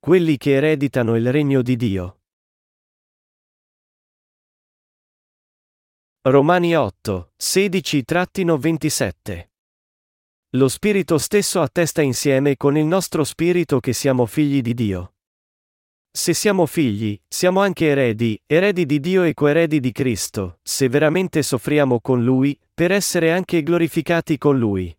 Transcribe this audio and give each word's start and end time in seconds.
quelli 0.00 0.36
che 0.36 0.54
ereditano 0.54 1.16
il 1.16 1.32
regno 1.32 1.60
di 1.60 1.74
Dio. 1.76 2.20
Romani 6.22 6.76
8, 6.76 7.32
16-27 7.40 9.48
Lo 10.50 10.68
Spirito 10.68 11.18
stesso 11.18 11.60
attesta 11.60 12.02
insieme 12.02 12.56
con 12.56 12.76
il 12.76 12.84
nostro 12.84 13.22
spirito 13.24 13.80
che 13.80 13.92
siamo 13.92 14.26
figli 14.26 14.60
di 14.60 14.74
Dio. 14.74 15.14
Se 16.10 16.34
siamo 16.34 16.66
figli, 16.66 17.20
siamo 17.26 17.60
anche 17.60 17.86
eredi, 17.86 18.40
eredi 18.46 18.86
di 18.86 19.00
Dio 19.00 19.24
e 19.24 19.34
coeredi 19.34 19.80
di 19.80 19.92
Cristo, 19.92 20.58
se 20.62 20.88
veramente 20.88 21.42
soffriamo 21.42 22.00
con 22.00 22.24
Lui, 22.24 22.58
per 22.72 22.92
essere 22.92 23.32
anche 23.32 23.62
glorificati 23.62 24.38
con 24.38 24.58
Lui. 24.58 24.97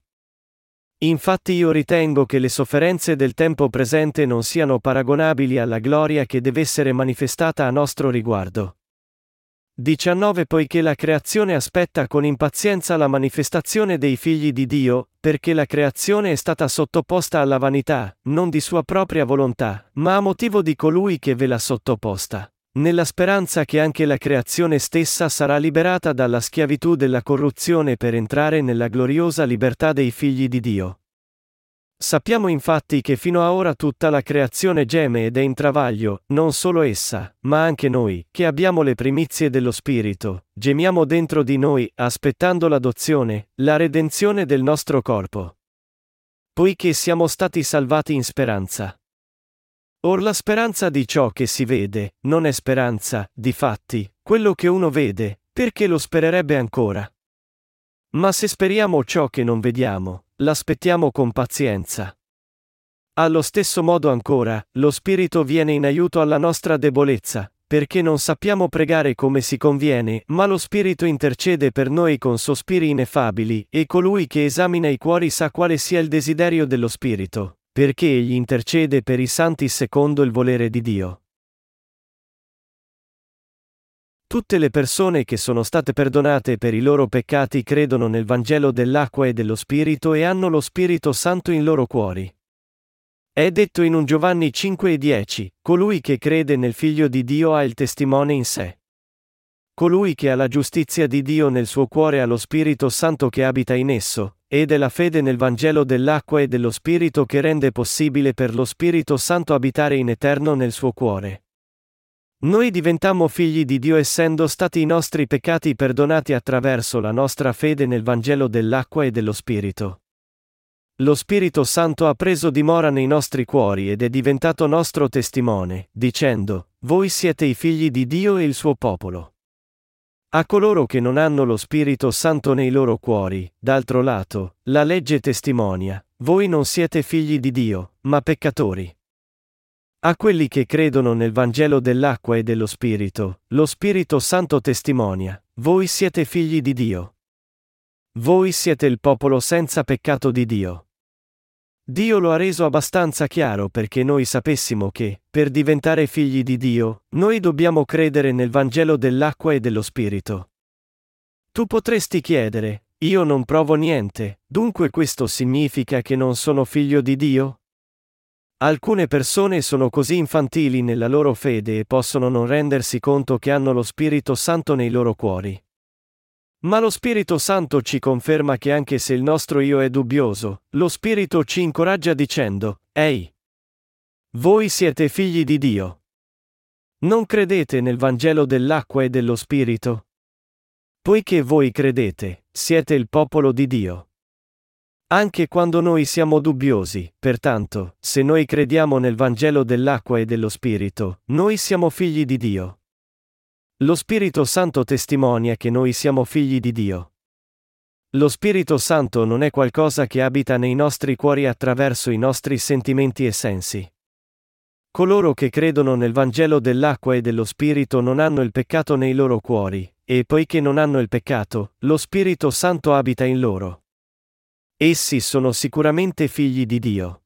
Infatti 1.02 1.54
io 1.54 1.72
ritengo 1.72 2.26
che 2.26 2.40
le 2.40 2.50
sofferenze 2.50 3.16
del 3.16 3.34
tempo 3.34 3.70
presente 3.70 4.26
non 4.26 4.44
siano 4.44 4.80
paragonabili 4.80 5.58
alla 5.58 5.80
gloria 5.80 6.26
che 6.26 6.42
deve 6.42 6.60
essere 6.60 6.92
manifestata 6.92 7.66
a 7.66 7.72
nostro 7.72 8.10
riguardo. 8.10 8.76
19 9.76 10.46
Poiché 10.46 10.82
la 10.82 10.96
creazione 10.96 11.56
aspetta 11.56 12.06
con 12.08 12.26
impazienza 12.26 12.98
la 12.98 13.08
manifestazione 13.08 13.98
dei 13.98 14.18
figli 14.18 14.52
di 14.52 14.66
Dio, 14.66 15.12
perché 15.22 15.54
la 15.54 15.66
creazione 15.66 16.34
è 16.34 16.36
stata 16.36 16.68
sottoposta 16.68 17.40
alla 17.40 17.58
vanità, 17.58 18.14
non 18.24 18.50
di 18.50 18.60
sua 18.60 18.84
propria 18.84 19.24
volontà, 19.24 19.90
ma 19.94 20.18
a 20.18 20.20
motivo 20.20 20.62
di 20.62 20.76
colui 20.76 21.18
che 21.18 21.34
ve 21.34 21.48
l'ha 21.48 21.60
sottoposta, 21.60 22.52
nella 22.80 23.04
speranza 23.04 23.66
che 23.66 23.80
anche 23.80 24.06
la 24.06 24.18
creazione 24.18 24.80
stessa 24.80 25.28
sarà 25.30 25.58
liberata 25.58 26.14
dalla 26.14 26.40
schiavitù 26.40 26.96
della 26.96 27.22
corruzione 27.22 27.98
per 27.98 28.16
entrare 28.16 28.62
nella 28.62 28.88
gloriosa 28.88 29.44
libertà 29.44 29.94
dei 29.94 30.12
figli 30.12 30.48
di 30.48 30.60
Dio. 30.60 31.00
Sappiamo 32.02 32.48
infatti 32.48 33.02
che 33.02 33.18
fino 33.18 33.42
a 33.44 33.52
ora 33.52 33.74
tutta 33.74 34.10
la 34.10 34.22
creazione 34.22 34.86
geme 34.86 35.26
ed 35.26 35.36
è 35.36 35.42
in 35.42 35.54
travaglio, 35.54 36.22
non 36.28 36.54
solo 36.54 36.82
essa, 36.82 37.36
ma 37.42 37.64
anche 37.64 37.90
noi, 37.90 38.26
che 38.32 38.46
abbiamo 38.46 38.84
le 38.84 38.96
primizie 38.96 39.50
dello 39.50 39.72
Spirito, 39.72 40.46
gemiamo 40.54 41.04
dentro 41.04 41.44
di 41.44 41.58
noi, 41.58 41.92
aspettando 41.96 42.70
l'adozione, 42.70 43.50
la 43.56 43.76
redenzione 43.76 44.46
del 44.46 44.64
nostro 44.64 45.02
corpo. 45.02 45.58
Poiché 46.54 46.94
siamo 46.94 47.28
stati 47.28 47.64
salvati 47.64 48.14
in 48.14 48.24
speranza. 48.24 48.98
Or 50.02 50.22
la 50.22 50.32
speranza 50.32 50.90
di 50.90 51.06
ciò 51.06 51.30
che 51.30 51.46
si 51.46 51.66
vede, 51.66 52.16
non 52.22 52.46
è 52.46 52.52
speranza, 52.52 53.30
di 53.34 53.52
fatti, 53.52 54.10
quello 54.22 54.54
che 54.54 54.70
uno 54.70 54.90
vede, 54.90 55.42
perché 55.52 55.88
lo 55.88 55.98
spererebbe 55.98 56.56
ancora. 56.56 57.06
Ma 58.12 58.32
se 58.32 58.48
speriamo 58.48 59.04
ciò 59.04 59.28
che 59.28 59.44
non 59.44 59.60
vediamo, 59.60 60.24
l'aspettiamo 60.38 61.12
con 61.12 61.34
pazienza. 61.34 62.18
Allo 63.16 63.42
stesso 63.42 63.84
modo 63.84 64.10
ancora, 64.10 64.66
lo 64.78 64.90
Spirito 64.90 65.44
viene 65.44 65.74
in 65.74 65.84
aiuto 65.84 66.22
alla 66.22 66.38
nostra 66.38 66.78
debolezza, 66.78 67.52
perché 67.68 68.02
non 68.02 68.20
sappiamo 68.20 68.70
pregare 68.70 69.16
come 69.16 69.42
si 69.42 69.58
conviene, 69.58 70.24
ma 70.28 70.46
lo 70.46 70.58
Spirito 70.58 71.04
intercede 71.04 71.74
per 71.74 71.90
noi 71.90 72.18
con 72.18 72.38
sospiri 72.38 72.88
ineffabili, 72.88 73.68
e 73.70 73.86
colui 73.86 74.28
che 74.28 74.46
esamina 74.46 74.88
i 74.88 74.98
cuori 74.98 75.30
sa 75.30 75.52
quale 75.52 75.76
sia 75.78 76.00
il 76.00 76.08
desiderio 76.08 76.66
dello 76.66 76.88
Spirito, 76.88 77.59
perché 77.80 78.08
egli 78.08 78.34
intercede 78.34 79.02
per 79.02 79.22
i 79.22 79.28
santi 79.28 79.70
secondo 79.70 80.22
il 80.24 80.32
volere 80.32 80.70
di 80.70 80.82
Dio. 80.82 81.22
Tutte 84.28 84.58
le 84.58 84.70
persone 84.70 85.24
che 85.24 85.38
sono 85.38 85.64
state 85.64 85.94
perdonate 85.94 86.58
per 86.58 86.74
i 86.74 86.82
loro 86.82 87.08
peccati 87.08 87.64
credono 87.64 88.08
nel 88.08 88.26
Vangelo 88.26 88.74
dell'acqua 88.74 89.28
e 89.28 89.32
dello 89.32 89.56
Spirito 89.56 90.14
e 90.14 90.24
hanno 90.24 90.50
lo 90.50 90.60
Spirito 90.60 91.14
Santo 91.14 91.52
in 91.52 91.64
loro 91.64 91.86
cuori. 91.86 92.30
È 93.32 93.50
detto 93.50 93.82
in 93.84 93.94
un 93.94 94.04
Giovanni 94.04 94.52
5 94.52 94.92
e 94.92 94.98
10, 94.98 95.54
colui 95.62 96.02
che 96.02 96.18
crede 96.18 96.58
nel 96.58 96.74
Figlio 96.74 97.08
di 97.08 97.24
Dio 97.24 97.54
ha 97.54 97.64
il 97.64 97.76
testimone 97.76 98.34
in 98.34 98.44
sé. 98.44 98.80
Colui 99.74 100.16
che 100.16 100.30
ha 100.30 100.36
la 100.36 100.50
giustizia 100.50 101.08
di 101.08 101.22
Dio 101.22 101.48
nel 101.48 101.66
suo 101.66 101.88
cuore 101.88 102.20
ha 102.20 102.26
lo 102.26 102.36
Spirito 102.36 102.90
Santo 102.90 103.30
che 103.30 103.46
abita 103.46 103.74
in 103.74 103.90
esso, 103.90 104.39
ed 104.52 104.72
è 104.72 104.78
la 104.78 104.90
fede 104.90 105.22
nel 105.22 105.38
Vangelo 105.38 105.84
dell'acqua 105.84 106.42
e 106.42 106.48
dello 106.48 106.72
Spirito 106.72 107.24
che 107.26 107.40
rende 107.40 107.72
possibile 107.72 108.34
per 108.34 108.56
lo 108.56 108.66
Spirito 108.66 109.16
Santo 109.16 109.54
abitare 109.54 109.96
in 109.96 110.10
eterno 110.10 110.56
nel 110.56 110.72
suo 110.72 110.92
cuore. 110.92 111.44
Noi 112.42 112.72
diventammo 112.72 113.28
figli 113.28 113.64
di 113.64 113.78
Dio 113.78 113.96
essendo 113.96 114.48
stati 114.48 114.82
i 114.82 114.86
nostri 114.86 115.28
peccati 115.28 115.76
perdonati 115.76 116.34
attraverso 116.34 117.00
la 117.00 117.12
nostra 117.12 117.54
fede 117.54 117.86
nel 117.86 118.02
Vangelo 118.02 118.48
dell'acqua 118.48 119.06
e 119.06 119.12
dello 119.12 119.34
Spirito. 119.34 120.02
Lo 121.02 121.14
Spirito 121.14 121.64
Santo 121.64 122.08
ha 122.08 122.16
preso 122.16 122.50
dimora 122.50 122.90
nei 122.90 123.06
nostri 123.06 123.46
cuori 123.46 123.92
ed 123.92 124.02
è 124.02 124.10
diventato 124.10 124.66
nostro 124.66 125.10
testimone, 125.10 125.90
dicendo, 125.92 126.70
Voi 126.86 127.08
siete 127.10 127.46
i 127.46 127.54
figli 127.54 127.92
di 127.92 128.08
Dio 128.08 128.38
e 128.38 128.46
il 128.46 128.56
suo 128.56 128.74
popolo. 128.74 129.36
A 130.32 130.46
coloro 130.46 130.86
che 130.86 131.00
non 131.00 131.18
hanno 131.18 131.44
lo 131.44 131.58
Spirito 131.58 132.12
Santo 132.12 132.54
nei 132.54 132.70
loro 132.70 132.98
cuori, 132.98 133.52
d'altro 133.58 134.04
lato, 134.04 134.58
la 134.66 134.84
legge 134.84 135.20
testimonia, 135.20 136.06
voi 136.18 136.48
non 136.48 136.66
siete 136.66 137.02
figli 137.02 137.40
di 137.40 137.50
Dio, 137.50 137.94
ma 138.02 138.22
peccatori. 138.22 138.96
A 140.02 140.16
quelli 140.16 140.48
che 140.48 140.68
credono 140.68 141.14
nel 141.14 141.32
Vangelo 141.32 141.80
dell'acqua 141.80 142.38
e 142.38 142.44
dello 142.44 142.68
Spirito, 142.68 143.42
lo 143.48 143.66
Spirito 143.66 144.20
Santo 144.20 144.62
testimonia, 144.62 145.44
voi 145.56 145.88
siete 145.88 146.26
figli 146.26 146.62
di 146.62 146.74
Dio. 146.74 147.16
Voi 148.20 148.52
siete 148.52 148.86
il 148.86 149.00
popolo 149.00 149.40
senza 149.40 149.84
peccato 149.84 150.30
di 150.30 150.46
Dio. 150.46 150.89
Dio 151.90 152.20
lo 152.20 152.32
ha 152.32 152.36
reso 152.36 152.66
abbastanza 152.66 153.26
chiaro 153.26 153.68
perché 153.68 154.04
noi 154.04 154.24
sapessimo 154.24 154.92
che, 154.92 155.22
per 155.28 155.50
diventare 155.50 156.06
figli 156.06 156.44
di 156.44 156.56
Dio, 156.56 157.06
noi 157.16 157.40
dobbiamo 157.40 157.84
credere 157.84 158.32
nel 158.32 158.52
Vangelo 158.52 158.96
dell'acqua 158.96 159.54
e 159.54 159.60
dello 159.60 159.82
Spirito. 159.82 160.52
Tu 161.52 161.66
potresti 161.66 162.22
chiedere, 162.22 162.84
io 163.00 163.24
non 163.24 163.44
provo 163.44 163.74
niente, 163.74 164.42
dunque 164.46 164.92
questo 164.92 165.26
significa 165.26 166.04
che 166.04 166.16
non 166.16 166.36
sono 166.36 166.64
figlio 166.64 167.02
di 167.02 167.16
Dio? 167.16 167.62
Alcune 168.58 169.08
persone 169.08 169.64
sono 169.64 169.90
così 169.90 170.16
infantili 170.16 170.84
nella 170.84 171.08
loro 171.08 171.34
fede 171.34 171.80
e 171.80 171.86
possono 171.86 172.30
non 172.30 172.46
rendersi 172.46 173.00
conto 173.00 173.40
che 173.40 173.50
hanno 173.50 173.72
lo 173.72 173.82
Spirito 173.82 174.36
Santo 174.36 174.76
nei 174.76 174.92
loro 174.92 175.16
cuori. 175.16 175.60
Ma 176.62 176.80
lo 176.80 176.90
Spirito 176.90 177.38
Santo 177.38 177.82
ci 177.82 178.00
conferma 178.00 178.58
che 178.58 178.74
anche 178.74 178.98
se 179.00 179.14
il 179.14 179.24
nostro 179.24 179.62
io 179.62 179.82
è 179.82 179.90
dubbioso, 179.90 180.64
lo 180.72 180.90
Spirito 180.90 181.46
ci 181.46 181.62
incoraggia 181.62 182.14
dicendo, 182.14 182.82
Ehi! 182.92 183.34
Voi 184.32 184.68
siete 184.68 185.08
figli 185.08 185.46
di 185.46 185.58
Dio. 185.58 186.02
Non 187.00 187.26
credete 187.26 187.80
nel 187.80 187.96
Vangelo 187.96 188.46
dell'acqua 188.46 189.04
e 189.04 189.10
dello 189.10 189.38
Spirito? 189.38 190.08
Poiché 191.02 191.42
voi 191.42 191.72
credete, 191.72 192.44
siete 192.52 192.94
il 192.94 193.08
popolo 193.08 193.54
di 193.54 193.66
Dio. 193.66 194.10
Anche 195.12 195.48
quando 195.48 195.80
noi 195.80 196.04
siamo 196.04 196.40
dubbiosi, 196.40 197.12
pertanto, 197.18 197.96
se 198.00 198.22
noi 198.22 198.46
crediamo 198.46 198.98
nel 198.98 199.16
Vangelo 199.16 199.64
dell'acqua 199.64 200.20
e 200.20 200.26
dello 200.26 200.50
Spirito, 200.50 201.22
noi 201.28 201.56
siamo 201.56 201.90
figli 201.90 202.26
di 202.26 202.36
Dio. 202.36 202.79
Lo 203.82 203.96
Spirito 203.96 204.44
Santo 204.44 204.84
testimonia 204.84 205.56
che 205.56 205.70
noi 205.70 205.94
siamo 205.94 206.26
figli 206.26 206.60
di 206.60 206.74
Dio. 206.74 207.14
Lo 208.18 208.28
Spirito 208.28 208.78
Santo 208.78 209.24
non 209.24 209.42
è 209.42 209.52
qualcosa 209.52 210.06
che 210.06 210.22
abita 210.22 210.58
nei 210.58 210.76
nostri 210.76 211.16
cuori 211.16 211.46
attraverso 211.46 212.12
i 212.12 212.18
nostri 212.18 212.58
sentimenti 212.58 213.26
e 213.26 213.32
sensi. 213.32 213.90
Coloro 214.92 215.34
che 215.34 215.50
credono 215.50 215.96
nel 215.96 216.12
Vangelo 216.12 216.60
dell'acqua 216.60 217.16
e 217.16 217.22
dello 217.22 217.46
Spirito 217.46 218.02
non 218.02 218.20
hanno 218.20 218.42
il 218.42 218.52
peccato 218.52 218.98
nei 218.98 219.14
loro 219.14 219.40
cuori, 219.40 219.90
e 220.04 220.26
poiché 220.26 220.60
non 220.60 220.78
hanno 220.78 221.00
il 221.00 221.08
peccato, 221.08 221.76
lo 221.78 221.96
Spirito 221.96 222.50
Santo 222.50 222.94
abita 222.94 223.24
in 223.24 223.40
loro. 223.40 223.84
Essi 224.76 225.22
sono 225.22 225.54
sicuramente 225.54 226.28
figli 226.28 226.66
di 226.66 226.80
Dio. 226.80 227.24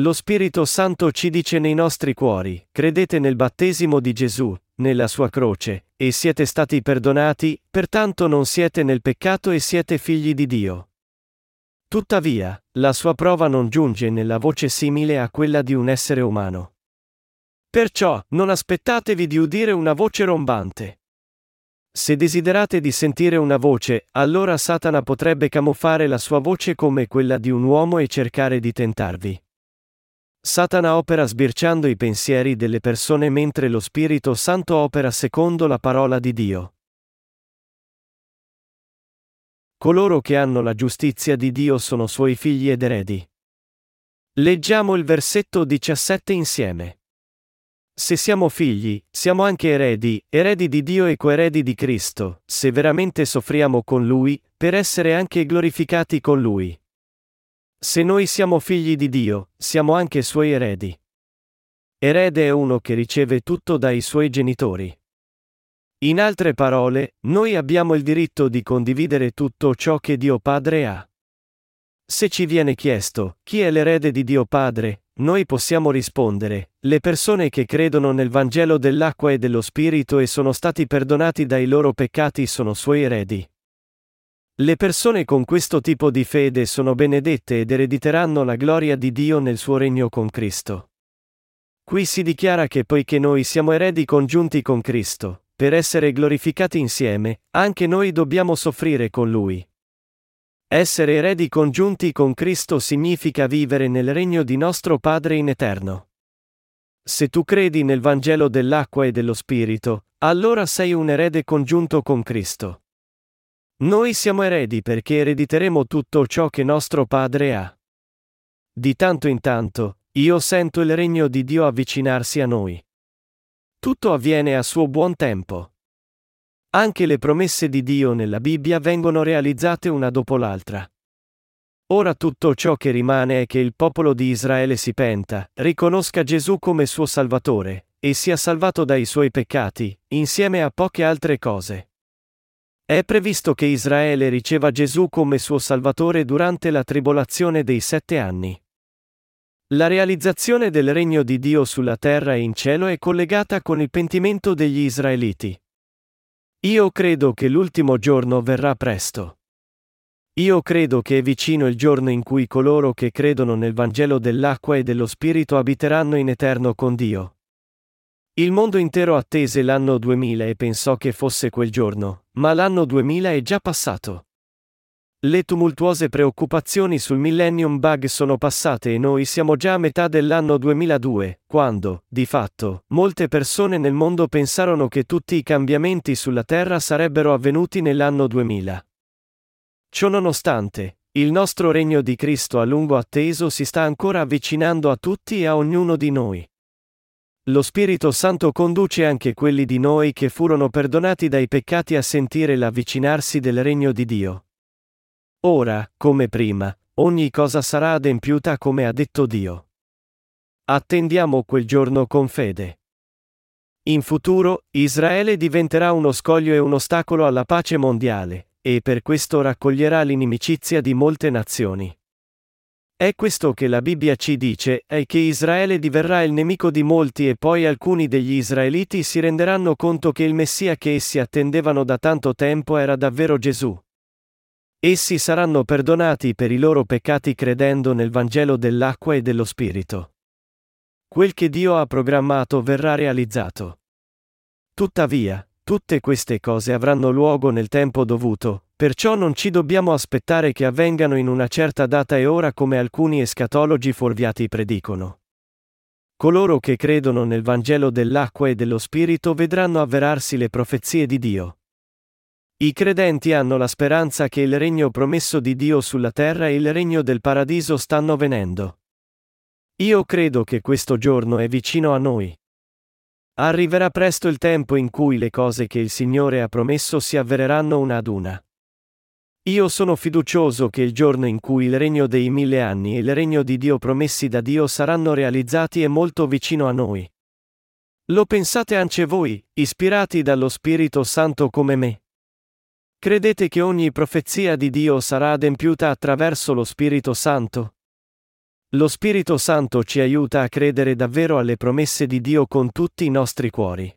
Lo 0.00 0.12
Spirito 0.12 0.64
Santo 0.64 1.12
ci 1.12 1.30
dice 1.30 1.60
nei 1.60 1.74
nostri 1.74 2.14
cuori, 2.14 2.66
credete 2.72 3.20
nel 3.20 3.36
battesimo 3.36 4.00
di 4.00 4.12
Gesù, 4.12 4.52
nella 4.76 5.08
sua 5.08 5.28
croce, 5.30 5.86
e 5.96 6.10
siete 6.10 6.44
stati 6.44 6.82
perdonati, 6.82 7.60
pertanto 7.70 8.26
non 8.26 8.44
siete 8.46 8.82
nel 8.82 9.02
peccato 9.02 9.50
e 9.50 9.58
siete 9.58 9.98
figli 9.98 10.34
di 10.34 10.46
Dio. 10.46 10.88
Tuttavia, 11.88 12.60
la 12.72 12.92
sua 12.92 13.14
prova 13.14 13.48
non 13.48 13.68
giunge 13.68 14.10
nella 14.10 14.38
voce 14.38 14.68
simile 14.68 15.18
a 15.18 15.30
quella 15.30 15.62
di 15.62 15.72
un 15.72 15.88
essere 15.88 16.20
umano. 16.20 16.74
Perciò, 17.70 18.22
non 18.30 18.50
aspettatevi 18.50 19.26
di 19.26 19.36
udire 19.36 19.70
una 19.70 19.92
voce 19.92 20.24
rombante. 20.24 21.00
Se 21.90 22.16
desiderate 22.16 22.80
di 22.80 22.90
sentire 22.90 23.36
una 23.36 23.56
voce, 23.56 24.08
allora 24.12 24.58
Satana 24.58 25.02
potrebbe 25.02 25.48
camuffare 25.48 26.06
la 26.06 26.18
sua 26.18 26.40
voce 26.40 26.74
come 26.74 27.06
quella 27.06 27.38
di 27.38 27.50
un 27.50 27.62
uomo 27.62 27.98
e 27.98 28.06
cercare 28.06 28.60
di 28.60 28.72
tentarvi. 28.72 29.42
Satana 30.46 30.96
opera 30.96 31.26
sbirciando 31.26 31.88
i 31.88 31.96
pensieri 31.96 32.54
delle 32.54 32.78
persone 32.78 33.30
mentre 33.30 33.68
lo 33.68 33.80
Spirito 33.80 34.34
Santo 34.34 34.76
opera 34.76 35.10
secondo 35.10 35.66
la 35.66 35.80
parola 35.80 36.20
di 36.20 36.32
Dio. 36.32 36.74
Coloro 39.76 40.20
che 40.20 40.36
hanno 40.36 40.60
la 40.62 40.72
giustizia 40.74 41.34
di 41.34 41.50
Dio 41.50 41.78
sono 41.78 42.06
suoi 42.06 42.36
figli 42.36 42.70
ed 42.70 42.84
eredi. 42.84 43.28
Leggiamo 44.34 44.94
il 44.94 45.02
versetto 45.02 45.64
17 45.64 46.32
insieme. 46.32 47.00
Se 47.92 48.14
siamo 48.14 48.48
figli, 48.48 49.02
siamo 49.10 49.42
anche 49.42 49.70
eredi, 49.70 50.24
eredi 50.28 50.68
di 50.68 50.84
Dio 50.84 51.06
e 51.06 51.16
coeredi 51.16 51.64
di 51.64 51.74
Cristo, 51.74 52.42
se 52.46 52.70
veramente 52.70 53.24
soffriamo 53.24 53.82
con 53.82 54.06
Lui, 54.06 54.40
per 54.56 54.74
essere 54.74 55.16
anche 55.16 55.44
glorificati 55.44 56.20
con 56.20 56.40
Lui. 56.40 56.78
Se 57.78 58.02
noi 58.02 58.26
siamo 58.26 58.58
figli 58.58 58.96
di 58.96 59.08
Dio, 59.08 59.50
siamo 59.56 59.94
anche 59.94 60.22
Suoi 60.22 60.50
eredi. 60.50 60.98
Erede 61.98 62.46
è 62.46 62.50
uno 62.50 62.80
che 62.80 62.94
riceve 62.94 63.40
tutto 63.40 63.76
dai 63.76 64.00
suoi 64.00 64.30
genitori. 64.30 64.96
In 66.04 66.20
altre 66.20 66.52
parole, 66.52 67.16
noi 67.26 67.54
abbiamo 67.54 67.94
il 67.94 68.02
diritto 68.02 68.48
di 68.48 68.62
condividere 68.62 69.30
tutto 69.30 69.74
ciò 69.74 69.98
che 69.98 70.16
Dio 70.16 70.38
Padre 70.38 70.86
ha. 70.86 71.08
Se 72.04 72.28
ci 72.28 72.46
viene 72.46 72.74
chiesto, 72.74 73.38
chi 73.42 73.60
è 73.60 73.70
l'erede 73.70 74.10
di 74.10 74.24
Dio 74.24 74.44
Padre, 74.44 75.04
noi 75.20 75.46
possiamo 75.46 75.90
rispondere, 75.90 76.72
le 76.80 77.00
persone 77.00 77.48
che 77.48 77.64
credono 77.64 78.12
nel 78.12 78.28
Vangelo 78.28 78.78
dell'acqua 78.78 79.32
e 79.32 79.38
dello 79.38 79.60
Spirito 79.62 80.18
e 80.18 80.26
sono 80.26 80.52
stati 80.52 80.86
perdonati 80.86 81.46
dai 81.46 81.66
loro 81.66 81.92
peccati 81.92 82.46
sono 82.46 82.74
suoi 82.74 83.02
eredi. 83.02 83.46
Le 84.58 84.76
persone 84.76 85.26
con 85.26 85.44
questo 85.44 85.82
tipo 85.82 86.10
di 86.10 86.24
fede 86.24 86.64
sono 86.64 86.94
benedette 86.94 87.60
ed 87.60 87.70
erediteranno 87.70 88.42
la 88.42 88.56
gloria 88.56 88.96
di 88.96 89.12
Dio 89.12 89.38
nel 89.38 89.58
suo 89.58 89.76
regno 89.76 90.08
con 90.08 90.30
Cristo. 90.30 90.92
Qui 91.84 92.06
si 92.06 92.22
dichiara 92.22 92.66
che 92.66 92.86
poiché 92.86 93.18
noi 93.18 93.44
siamo 93.44 93.72
eredi 93.72 94.06
congiunti 94.06 94.62
con 94.62 94.80
Cristo, 94.80 95.44
per 95.54 95.74
essere 95.74 96.10
glorificati 96.12 96.78
insieme, 96.78 97.42
anche 97.50 97.86
noi 97.86 98.12
dobbiamo 98.12 98.54
soffrire 98.54 99.10
con 99.10 99.30
Lui. 99.30 99.62
Essere 100.68 101.16
eredi 101.16 101.50
congiunti 101.50 102.10
con 102.12 102.32
Cristo 102.32 102.78
significa 102.78 103.46
vivere 103.46 103.88
nel 103.88 104.14
regno 104.14 104.42
di 104.42 104.56
nostro 104.56 104.98
Padre 104.98 105.36
in 105.36 105.50
eterno. 105.50 106.08
Se 107.02 107.28
tu 107.28 107.44
credi 107.44 107.84
nel 107.84 108.00
Vangelo 108.00 108.48
dell'acqua 108.48 109.04
e 109.04 109.12
dello 109.12 109.34
Spirito, 109.34 110.06
allora 110.20 110.64
sei 110.64 110.94
un 110.94 111.10
erede 111.10 111.44
congiunto 111.44 112.00
con 112.00 112.22
Cristo. 112.22 112.80
Noi 113.78 114.14
siamo 114.14 114.42
eredi 114.42 114.80
perché 114.80 115.18
erediteremo 115.18 115.86
tutto 115.86 116.26
ciò 116.26 116.48
che 116.48 116.64
nostro 116.64 117.04
Padre 117.04 117.54
ha. 117.54 117.78
Di 118.72 118.94
tanto 118.96 119.28
in 119.28 119.38
tanto, 119.38 119.98
io 120.12 120.38
sento 120.38 120.80
il 120.80 120.96
regno 120.96 121.28
di 121.28 121.44
Dio 121.44 121.66
avvicinarsi 121.66 122.40
a 122.40 122.46
noi. 122.46 122.82
Tutto 123.78 124.14
avviene 124.14 124.56
a 124.56 124.62
suo 124.62 124.88
buon 124.88 125.14
tempo. 125.14 125.72
Anche 126.70 127.04
le 127.04 127.18
promesse 127.18 127.68
di 127.68 127.82
Dio 127.82 128.14
nella 128.14 128.40
Bibbia 128.40 128.78
vengono 128.78 129.22
realizzate 129.22 129.90
una 129.90 130.08
dopo 130.08 130.38
l'altra. 130.38 130.90
Ora 131.88 132.14
tutto 132.14 132.54
ciò 132.54 132.76
che 132.76 132.90
rimane 132.90 133.42
è 133.42 133.46
che 133.46 133.58
il 133.58 133.74
popolo 133.74 134.14
di 134.14 134.30
Israele 134.30 134.76
si 134.78 134.94
penta, 134.94 135.50
riconosca 135.52 136.22
Gesù 136.22 136.58
come 136.58 136.86
suo 136.86 137.04
Salvatore, 137.04 137.88
e 137.98 138.14
sia 138.14 138.36
salvato 138.36 138.86
dai 138.86 139.04
suoi 139.04 139.30
peccati, 139.30 139.96
insieme 140.08 140.62
a 140.62 140.70
poche 140.70 141.04
altre 141.04 141.38
cose. 141.38 141.90
È 142.88 143.02
previsto 143.02 143.52
che 143.54 143.66
Israele 143.66 144.28
riceva 144.28 144.70
Gesù 144.70 145.08
come 145.08 145.38
suo 145.38 145.58
Salvatore 145.58 146.24
durante 146.24 146.70
la 146.70 146.84
tribolazione 146.84 147.64
dei 147.64 147.80
sette 147.80 148.16
anni. 148.20 148.56
La 149.74 149.88
realizzazione 149.88 150.70
del 150.70 150.94
regno 150.94 151.24
di 151.24 151.40
Dio 151.40 151.64
sulla 151.64 151.96
terra 151.96 152.36
e 152.36 152.42
in 152.42 152.54
cielo 152.54 152.86
è 152.86 152.96
collegata 152.98 153.60
con 153.60 153.80
il 153.80 153.90
pentimento 153.90 154.54
degli 154.54 154.78
Israeliti. 154.78 155.60
Io 156.60 156.92
credo 156.92 157.32
che 157.32 157.48
l'ultimo 157.48 157.98
giorno 157.98 158.40
verrà 158.40 158.76
presto. 158.76 159.38
Io 160.34 160.62
credo 160.62 161.02
che 161.02 161.18
è 161.18 161.22
vicino 161.22 161.66
il 161.66 161.74
giorno 161.74 162.10
in 162.10 162.22
cui 162.22 162.46
coloro 162.46 162.92
che 162.92 163.10
credono 163.10 163.56
nel 163.56 163.74
Vangelo 163.74 164.20
dell'acqua 164.20 164.76
e 164.76 164.84
dello 164.84 165.06
Spirito 165.06 165.56
abiteranno 165.56 166.14
in 166.14 166.28
eterno 166.28 166.72
con 166.76 166.94
Dio. 166.94 167.35
Il 168.38 168.52
mondo 168.52 168.76
intero 168.76 169.16
attese 169.16 169.62
l'anno 169.62 169.96
2000 169.96 170.44
e 170.44 170.56
pensò 170.56 170.98
che 170.98 171.12
fosse 171.12 171.48
quel 171.48 171.70
giorno, 171.70 172.24
ma 172.32 172.52
l'anno 172.52 172.84
2000 172.84 173.32
è 173.32 173.40
già 173.40 173.60
passato. 173.60 174.26
Le 175.20 175.42
tumultuose 175.44 176.10
preoccupazioni 176.10 176.98
sul 176.98 177.16
Millennium 177.16 177.78
Bug 177.78 178.04
sono 178.04 178.36
passate 178.36 178.92
e 178.92 178.98
noi 178.98 179.24
siamo 179.24 179.56
già 179.56 179.72
a 179.72 179.78
metà 179.78 180.08
dell'anno 180.08 180.58
2002, 180.58 181.40
quando, 181.46 182.04
di 182.06 182.26
fatto, 182.26 182.84
molte 182.88 183.28
persone 183.28 183.78
nel 183.78 183.94
mondo 183.94 184.28
pensarono 184.28 184.86
che 184.88 185.04
tutti 185.04 185.36
i 185.36 185.42
cambiamenti 185.42 186.14
sulla 186.14 186.44
Terra 186.44 186.78
sarebbero 186.78 187.32
avvenuti 187.32 187.80
nell'anno 187.80 188.26
2000. 188.26 188.86
Ciononostante, 189.88 190.98
il 191.12 191.32
nostro 191.32 191.70
regno 191.70 192.02
di 192.02 192.14
Cristo 192.16 192.60
a 192.60 192.66
lungo 192.66 192.98
atteso 192.98 193.48
si 193.48 193.64
sta 193.64 193.80
ancora 193.80 194.20
avvicinando 194.20 194.90
a 194.90 194.96
tutti 194.98 195.40
e 195.40 195.46
a 195.46 195.56
ognuno 195.56 195.96
di 195.96 196.10
noi. 196.10 196.46
Lo 197.48 197.62
Spirito 197.62 198.10
Santo 198.10 198.50
conduce 198.50 199.06
anche 199.06 199.32
quelli 199.32 199.66
di 199.66 199.78
noi 199.78 200.12
che 200.12 200.28
furono 200.28 200.68
perdonati 200.68 201.28
dai 201.28 201.46
peccati 201.46 201.94
a 201.94 202.02
sentire 202.02 202.56
l'avvicinarsi 202.56 203.38
del 203.38 203.62
regno 203.62 203.92
di 203.92 204.04
Dio. 204.04 204.46
Ora, 205.42 205.88
come 205.96 206.28
prima, 206.28 206.76
ogni 206.94 207.30
cosa 207.30 207.62
sarà 207.62 207.92
adempiuta 207.92 208.58
come 208.58 208.84
ha 208.84 208.90
detto 208.90 209.26
Dio. 209.26 209.68
Attendiamo 210.64 211.44
quel 211.44 211.64
giorno 211.66 212.08
con 212.08 212.26
fede. 212.26 212.80
In 213.84 214.02
futuro, 214.02 214.64
Israele 214.70 215.36
diventerà 215.36 215.92
uno 215.92 216.10
scoglio 216.10 216.52
e 216.52 216.58
un 216.58 216.72
ostacolo 216.72 217.26
alla 217.26 217.44
pace 217.44 217.76
mondiale, 217.76 218.48
e 218.60 218.80
per 218.82 219.02
questo 219.02 219.40
raccoglierà 219.40 220.02
l'inimicizia 220.02 220.80
di 220.80 220.94
molte 220.94 221.30
nazioni. 221.30 221.96
È 222.98 223.14
questo 223.14 223.52
che 223.52 223.68
la 223.68 223.82
Bibbia 223.82 224.16
ci 224.16 224.38
dice, 224.38 224.84
è 224.86 225.04
che 225.04 225.18
Israele 225.18 225.78
diverrà 225.78 226.22
il 226.22 226.32
nemico 226.32 226.70
di 226.70 226.82
molti 226.82 227.28
e 227.28 227.36
poi 227.36 227.66
alcuni 227.66 228.08
degli 228.08 228.32
israeliti 228.32 229.02
si 229.02 229.20
renderanno 229.20 229.76
conto 229.76 230.12
che 230.12 230.22
il 230.22 230.32
Messia 230.32 230.76
che 230.76 230.94
essi 230.94 231.18
attendevano 231.18 231.84
da 231.84 231.98
tanto 231.98 232.34
tempo 232.34 232.78
era 232.78 232.96
davvero 232.96 233.36
Gesù. 233.36 233.78
Essi 234.78 235.18
saranno 235.18 235.64
perdonati 235.64 236.34
per 236.34 236.50
i 236.50 236.56
loro 236.56 236.86
peccati 236.86 237.34
credendo 237.34 237.92
nel 237.92 238.10
Vangelo 238.10 238.56
dell'acqua 238.56 239.14
e 239.14 239.20
dello 239.20 239.44
Spirito. 239.44 240.14
Quel 241.06 241.34
che 241.34 241.50
Dio 241.50 241.76
ha 241.76 241.84
programmato 241.84 242.62
verrà 242.62 242.94
realizzato. 242.94 243.80
Tuttavia, 244.72 245.46
tutte 245.62 246.00
queste 246.00 246.40
cose 246.40 246.72
avranno 246.72 247.10
luogo 247.10 247.50
nel 247.50 247.68
tempo 247.68 248.06
dovuto, 248.06 248.65
perciò 248.76 249.14
non 249.14 249.34
ci 249.34 249.48
dobbiamo 249.48 249.94
aspettare 249.94 250.52
che 250.52 250.66
avvengano 250.66 251.16
in 251.16 251.28
una 251.28 251.48
certa 251.48 251.86
data 251.86 252.18
e 252.18 252.26
ora 252.26 252.52
come 252.52 252.76
alcuni 252.76 253.22
escatologi 253.22 253.92
fuorviati 253.92 254.48
predicono. 254.48 255.20
Coloro 256.14 256.60
che 256.60 256.76
credono 256.76 257.24
nel 257.24 257.42
Vangelo 257.42 257.90
dell'acqua 257.90 258.48
e 258.50 258.54
dello 258.54 258.78
Spirito 258.78 259.32
vedranno 259.32 259.80
avverarsi 259.80 260.36
le 260.36 260.50
profezie 260.50 261.06
di 261.06 261.18
Dio. 261.18 261.58
I 262.58 262.72
credenti 262.72 263.32
hanno 263.32 263.56
la 263.56 263.66
speranza 263.66 264.28
che 264.28 264.42
il 264.42 264.58
regno 264.58 264.90
promesso 264.90 265.40
di 265.40 265.56
Dio 265.56 265.80
sulla 265.80 266.10
terra 266.10 266.48
e 266.48 266.54
il 266.54 266.72
regno 266.72 267.02
del 267.02 267.20
paradiso 267.20 267.76
stanno 267.76 268.16
venendo. 268.16 268.78
Io 269.82 270.04
credo 270.04 270.44
che 270.44 270.60
questo 270.62 270.96
giorno 270.96 271.38
è 271.38 271.48
vicino 271.48 271.92
a 271.92 271.98
noi. 271.98 272.34
Arriverà 273.38 273.90
presto 273.90 274.28
il 274.28 274.38
tempo 274.38 274.76
in 274.76 274.88
cui 274.88 275.18
le 275.18 275.28
cose 275.28 275.66
che 275.66 275.78
il 275.78 275.90
Signore 275.90 276.40
ha 276.40 276.48
promesso 276.48 276.98
si 276.98 277.18
avvereranno 277.18 277.78
una 277.78 277.98
ad 277.98 278.06
una. 278.06 278.45
Io 279.48 279.68
sono 279.68 279.94
fiducioso 279.94 280.68
che 280.68 280.82
il 280.82 280.92
giorno 280.92 281.24
in 281.24 281.38
cui 281.38 281.66
il 281.66 281.78
regno 281.78 282.08
dei 282.08 282.30
mille 282.30 282.62
anni 282.62 282.96
e 282.96 282.98
il 282.98 283.14
regno 283.14 283.44
di 283.44 283.58
Dio 283.58 283.78
promessi 283.78 284.26
da 284.26 284.40
Dio 284.40 284.66
saranno 284.66 285.14
realizzati 285.14 285.84
è 285.84 285.86
molto 285.86 286.26
vicino 286.26 286.66
a 286.66 286.72
noi. 286.72 287.08
Lo 288.06 288.26
pensate 288.26 288.74
anche 288.74 289.04
voi, 289.04 289.40
ispirati 289.52 290.22
dallo 290.22 290.48
Spirito 290.48 291.04
Santo 291.04 291.48
come 291.48 291.76
me? 291.76 292.02
Credete 292.98 293.46
che 293.46 293.60
ogni 293.60 293.92
profezia 293.92 294.56
di 294.56 294.68
Dio 294.68 294.98
sarà 294.98 295.30
adempiuta 295.30 295.90
attraverso 295.90 296.52
lo 296.52 296.64
Spirito 296.64 297.14
Santo? 297.14 297.76
Lo 298.70 298.88
Spirito 298.88 299.38
Santo 299.38 299.84
ci 299.84 300.00
aiuta 300.00 300.42
a 300.42 300.48
credere 300.48 300.96
davvero 300.96 301.38
alle 301.38 301.56
promesse 301.56 302.08
di 302.08 302.20
Dio 302.20 302.48
con 302.48 302.72
tutti 302.72 303.04
i 303.04 303.10
nostri 303.10 303.50
cuori. 303.50 303.95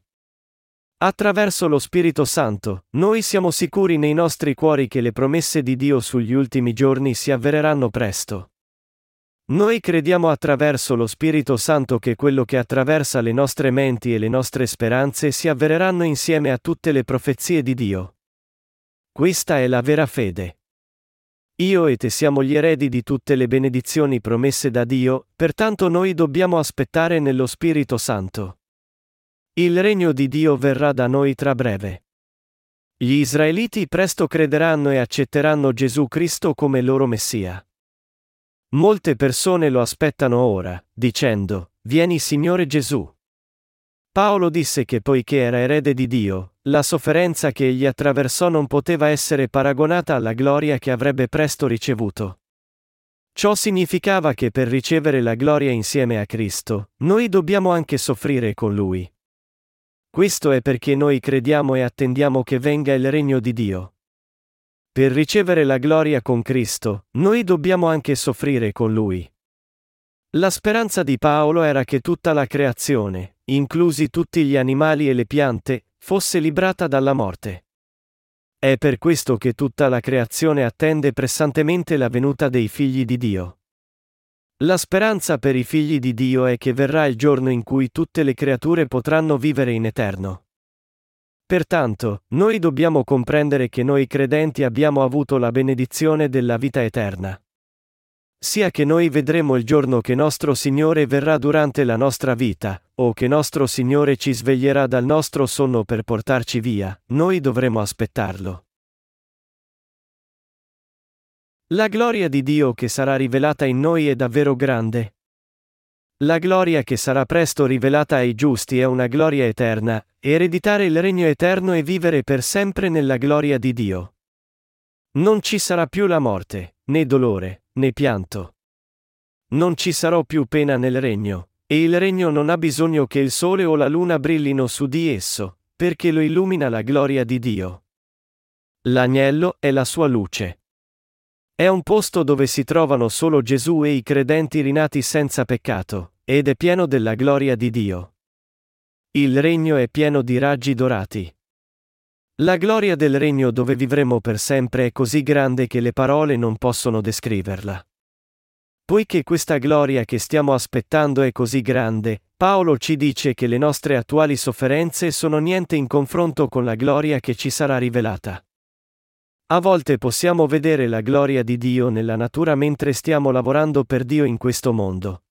Attraverso 1.01 1.69
lo 1.69 1.79
Spirito 1.79 2.25
Santo, 2.25 2.83
noi 2.97 3.21
siamo 3.21 3.51
sicuri 3.51 3.97
nei 3.97 4.13
nostri 4.13 4.53
cuori 4.53 4.89
che 4.89 4.99
le 4.99 5.13
promesse 5.13 5.63
di 5.63 5.77
Dio 5.77 6.01
sugli 6.01 6.33
ultimi 6.33 6.73
giorni 6.73 7.13
si 7.13 7.31
avvereranno 7.31 7.89
presto. 7.89 8.51
Noi 9.51 9.79
crediamo 9.79 10.27
attraverso 10.27 10.95
lo 10.95 11.07
Spirito 11.07 11.55
Santo 11.55 11.99
che 11.99 12.15
quello 12.15 12.43
che 12.43 12.57
attraversa 12.57 13.21
le 13.21 13.31
nostre 13.31 13.71
menti 13.71 14.13
e 14.13 14.17
le 14.17 14.27
nostre 14.27 14.67
speranze 14.67 15.31
si 15.31 15.47
avvereranno 15.47 16.03
insieme 16.03 16.51
a 16.51 16.57
tutte 16.57 16.91
le 16.91 17.05
profezie 17.05 17.63
di 17.63 17.75
Dio. 17.75 18.17
Questa 19.09 19.57
è 19.57 19.67
la 19.67 19.79
vera 19.79 20.05
fede. 20.05 20.59
Io 21.61 21.87
e 21.87 21.95
te 21.95 22.09
siamo 22.09 22.43
gli 22.43 22.55
eredi 22.55 22.89
di 22.89 23.03
tutte 23.03 23.35
le 23.35 23.47
benedizioni 23.47 24.19
promesse 24.19 24.69
da 24.69 24.83
Dio, 24.83 25.27
pertanto 25.33 25.87
noi 25.87 26.13
dobbiamo 26.13 26.57
aspettare 26.57 27.19
nello 27.19 27.45
Spirito 27.45 27.97
Santo. 27.97 28.58
Il 29.59 29.81
regno 29.81 30.13
di 30.13 30.29
Dio 30.29 30.55
verrà 30.55 30.93
da 30.93 31.07
noi 31.07 31.35
tra 31.35 31.53
breve. 31.53 32.05
Gli 32.95 33.11
israeliti 33.11 33.89
presto 33.89 34.25
crederanno 34.25 34.89
e 34.89 34.99
accetteranno 34.99 35.73
Gesù 35.73 36.07
Cristo 36.07 36.53
come 36.53 36.79
loro 36.79 37.05
Messia. 37.07 37.61
Molte 38.75 39.17
persone 39.17 39.69
lo 39.69 39.81
aspettano 39.81 40.37
ora, 40.37 40.81
dicendo, 40.93 41.71
Vieni 41.81 42.19
Signore 42.19 42.67
Gesù. 42.67 43.05
Paolo 44.13 44.49
disse 44.49 44.85
che 44.85 45.01
poiché 45.01 45.39
era 45.39 45.57
erede 45.57 45.93
di 45.93 46.07
Dio, 46.07 46.53
la 46.69 46.81
sofferenza 46.81 47.51
che 47.51 47.67
egli 47.67 47.85
attraversò 47.85 48.47
non 48.47 48.65
poteva 48.65 49.09
essere 49.09 49.49
paragonata 49.49 50.15
alla 50.15 50.31
gloria 50.31 50.77
che 50.77 50.89
avrebbe 50.89 51.27
presto 51.27 51.67
ricevuto. 51.67 52.39
Ciò 53.33 53.55
significava 53.55 54.33
che 54.33 54.51
per 54.51 54.69
ricevere 54.69 55.19
la 55.19 55.35
gloria 55.35 55.71
insieme 55.71 56.17
a 56.17 56.25
Cristo, 56.25 56.91
noi 56.99 57.27
dobbiamo 57.27 57.71
anche 57.71 57.97
soffrire 57.97 58.53
con 58.53 58.73
Lui. 58.73 59.11
Questo 60.11 60.51
è 60.51 60.61
perché 60.61 60.95
noi 60.95 61.19
crediamo 61.19 61.75
e 61.75 61.81
attendiamo 61.81 62.41
che 62.41 62.57
venga 62.57 62.93
il 62.93 63.11
regno 63.11 63.39
di 63.39 63.53
Dio. 63.53 63.93
Per 64.91 65.11
ricevere 65.11 65.63
la 65.63 65.77
gloria 65.77 66.21
con 66.21 66.41
Cristo, 66.41 67.05
noi 67.11 67.43
dobbiamo 67.43 67.87
anche 67.87 68.15
soffrire 68.15 68.71
con 68.71 68.91
Lui. 68.91 69.31
La 70.31 70.49
speranza 70.49 71.03
di 71.03 71.17
Paolo 71.17 71.61
era 71.61 71.83
che 71.83 71.99
tutta 71.99 72.33
la 72.33 72.47
creazione, 72.47 73.37
inclusi 73.45 74.09
tutti 74.09 74.43
gli 74.45 74.57
animali 74.57 75.07
e 75.07 75.13
le 75.13 75.25
piante, 75.25 75.85
fosse 75.97 76.39
librata 76.39 76.87
dalla 76.87 77.13
morte. 77.13 77.65
È 78.57 78.77
per 78.77 78.97
questo 78.97 79.37
che 79.37 79.53
tutta 79.53 79.89
la 79.89 79.99
creazione 79.99 80.65
attende 80.65 81.13
pressantemente 81.13 81.97
la 81.97 82.09
venuta 82.09 82.49
dei 82.49 82.67
figli 82.67 83.05
di 83.05 83.17
Dio. 83.17 83.58
La 84.63 84.75
speranza 84.75 85.37
per 85.37 85.55
i 85.55 85.63
figli 85.63 85.99
di 85.99 86.13
Dio 86.13 86.45
è 86.45 86.57
che 86.57 86.73
verrà 86.73 87.05
il 87.05 87.15
giorno 87.15 87.49
in 87.49 87.63
cui 87.63 87.91
tutte 87.91 88.23
le 88.23 88.33
creature 88.33 88.87
potranno 88.87 89.37
vivere 89.37 89.71
in 89.71 89.85
eterno. 89.85 90.47
Pertanto, 91.45 92.23
noi 92.33 92.59
dobbiamo 92.59 93.05
comprendere 93.05 93.69
che 93.69 93.83
noi 93.83 94.05
credenti 94.05 94.63
abbiamo 94.63 95.01
avuto 95.01 95.37
la 95.37 95.51
benedizione 95.51 96.27
della 96.27 96.57
vita 96.57 96.83
eterna. 96.83 97.41
Sia 98.37 98.69
che 98.69 98.83
noi 98.83 99.07
vedremo 99.07 99.55
il 99.55 99.63
giorno 99.63 100.01
che 100.01 100.13
nostro 100.13 100.53
Signore 100.53 101.07
verrà 101.07 101.37
durante 101.37 101.85
la 101.85 101.95
nostra 101.95 102.33
vita, 102.33 102.81
o 102.95 103.13
che 103.13 103.29
nostro 103.29 103.65
Signore 103.65 104.17
ci 104.17 104.33
sveglierà 104.33 104.87
dal 104.87 105.05
nostro 105.05 105.45
sonno 105.45 105.85
per 105.85 106.03
portarci 106.03 106.59
via, 106.59 107.01
noi 107.07 107.39
dovremo 107.39 107.79
aspettarlo. 107.79 108.65
La 111.71 111.87
gloria 111.87 112.27
di 112.27 112.41
Dio 112.41 112.73
che 112.73 112.87
sarà 112.87 113.15
rivelata 113.15 113.65
in 113.65 113.79
noi 113.79 114.07
è 114.07 114.15
davvero 114.15 114.55
grande, 114.55 115.13
la 116.23 116.37
gloria 116.37 116.83
che 116.83 116.97
sarà 116.97 117.23
presto 117.23 117.65
rivelata 117.65 118.17
ai 118.17 118.35
giusti 118.35 118.77
è 118.77 118.83
una 118.83 119.07
gloria 119.07 119.45
eterna, 119.45 120.05
ereditare 120.19 120.83
il 120.83 120.99
regno 120.99 121.25
eterno 121.25 121.71
e 121.73 121.81
vivere 121.81 122.23
per 122.23 122.43
sempre 122.43 122.89
nella 122.89 123.15
gloria 123.15 123.57
di 123.57 123.71
Dio. 123.71 124.15
Non 125.11 125.41
ci 125.41 125.59
sarà 125.59 125.87
più 125.87 126.07
la 126.07 126.19
morte, 126.19 126.75
né 126.87 127.05
dolore, 127.05 127.63
né 127.73 127.93
pianto. 127.93 128.55
Non 129.51 129.77
ci 129.77 129.93
sarà 129.93 130.21
più 130.23 130.43
pena 130.43 130.75
nel 130.75 130.99
regno, 130.99 131.51
e 131.65 131.81
il 131.81 131.97
regno 131.97 132.29
non 132.29 132.49
ha 132.49 132.57
bisogno 132.57 133.07
che 133.07 133.19
il 133.19 133.31
sole 133.31 133.63
o 133.63 133.77
la 133.77 133.87
luna 133.87 134.19
brillino 134.19 134.67
su 134.67 134.87
di 134.87 135.07
esso, 135.07 135.59
perché 135.73 136.11
lo 136.11 136.19
illumina 136.19 136.67
la 136.67 136.81
gloria 136.81 137.23
di 137.23 137.39
Dio. 137.39 137.83
L'agnello 138.89 139.55
è 139.57 139.71
la 139.71 139.85
sua 139.85 140.07
luce. 140.07 140.63
È 141.59 141.67
un 141.67 141.83
posto 141.83 142.23
dove 142.23 142.47
si 142.47 142.63
trovano 142.63 143.09
solo 143.09 143.41
Gesù 143.41 143.83
e 143.83 143.89
i 143.89 144.01
credenti 144.01 144.61
rinati 144.61 145.01
senza 145.01 145.43
peccato, 145.43 146.13
ed 146.23 146.47
è 146.47 146.55
pieno 146.55 146.85
della 146.85 147.15
gloria 147.15 147.57
di 147.57 147.69
Dio. 147.69 148.13
Il 149.11 149.41
regno 149.41 149.75
è 149.75 149.89
pieno 149.89 150.21
di 150.21 150.37
raggi 150.37 150.73
dorati. 150.73 151.29
La 152.35 152.55
gloria 152.55 152.95
del 152.95 153.19
regno 153.19 153.51
dove 153.51 153.75
vivremo 153.75 154.21
per 154.21 154.39
sempre 154.39 154.85
è 154.85 154.91
così 154.93 155.21
grande 155.21 155.67
che 155.67 155.81
le 155.81 155.91
parole 155.91 156.37
non 156.37 156.55
possono 156.55 157.01
descriverla. 157.01 157.85
Poiché 158.85 159.23
questa 159.23 159.57
gloria 159.57 160.05
che 160.05 160.17
stiamo 160.17 160.53
aspettando 160.53 161.23
è 161.23 161.33
così 161.33 161.59
grande, 161.59 162.21
Paolo 162.37 162.77
ci 162.77 162.95
dice 162.95 163.33
che 163.33 163.47
le 163.47 163.57
nostre 163.57 163.97
attuali 163.97 164.37
sofferenze 164.37 165.11
sono 165.11 165.39
niente 165.39 165.75
in 165.75 165.87
confronto 165.87 166.47
con 166.47 166.63
la 166.63 166.75
gloria 166.75 167.19
che 167.19 167.35
ci 167.35 167.49
sarà 167.49 167.77
rivelata. 167.77 168.41
A 169.51 169.59
volte 169.59 169.97
possiamo 169.97 170.45
vedere 170.45 170.87
la 170.87 171.01
gloria 171.01 171.41
di 171.41 171.57
Dio 171.57 171.89
nella 171.89 172.15
natura 172.15 172.53
mentre 172.53 172.93
stiamo 172.93 173.31
lavorando 173.31 173.83
per 173.83 174.03
Dio 174.03 174.23
in 174.23 174.37
questo 174.37 174.73
mondo. 174.73 175.23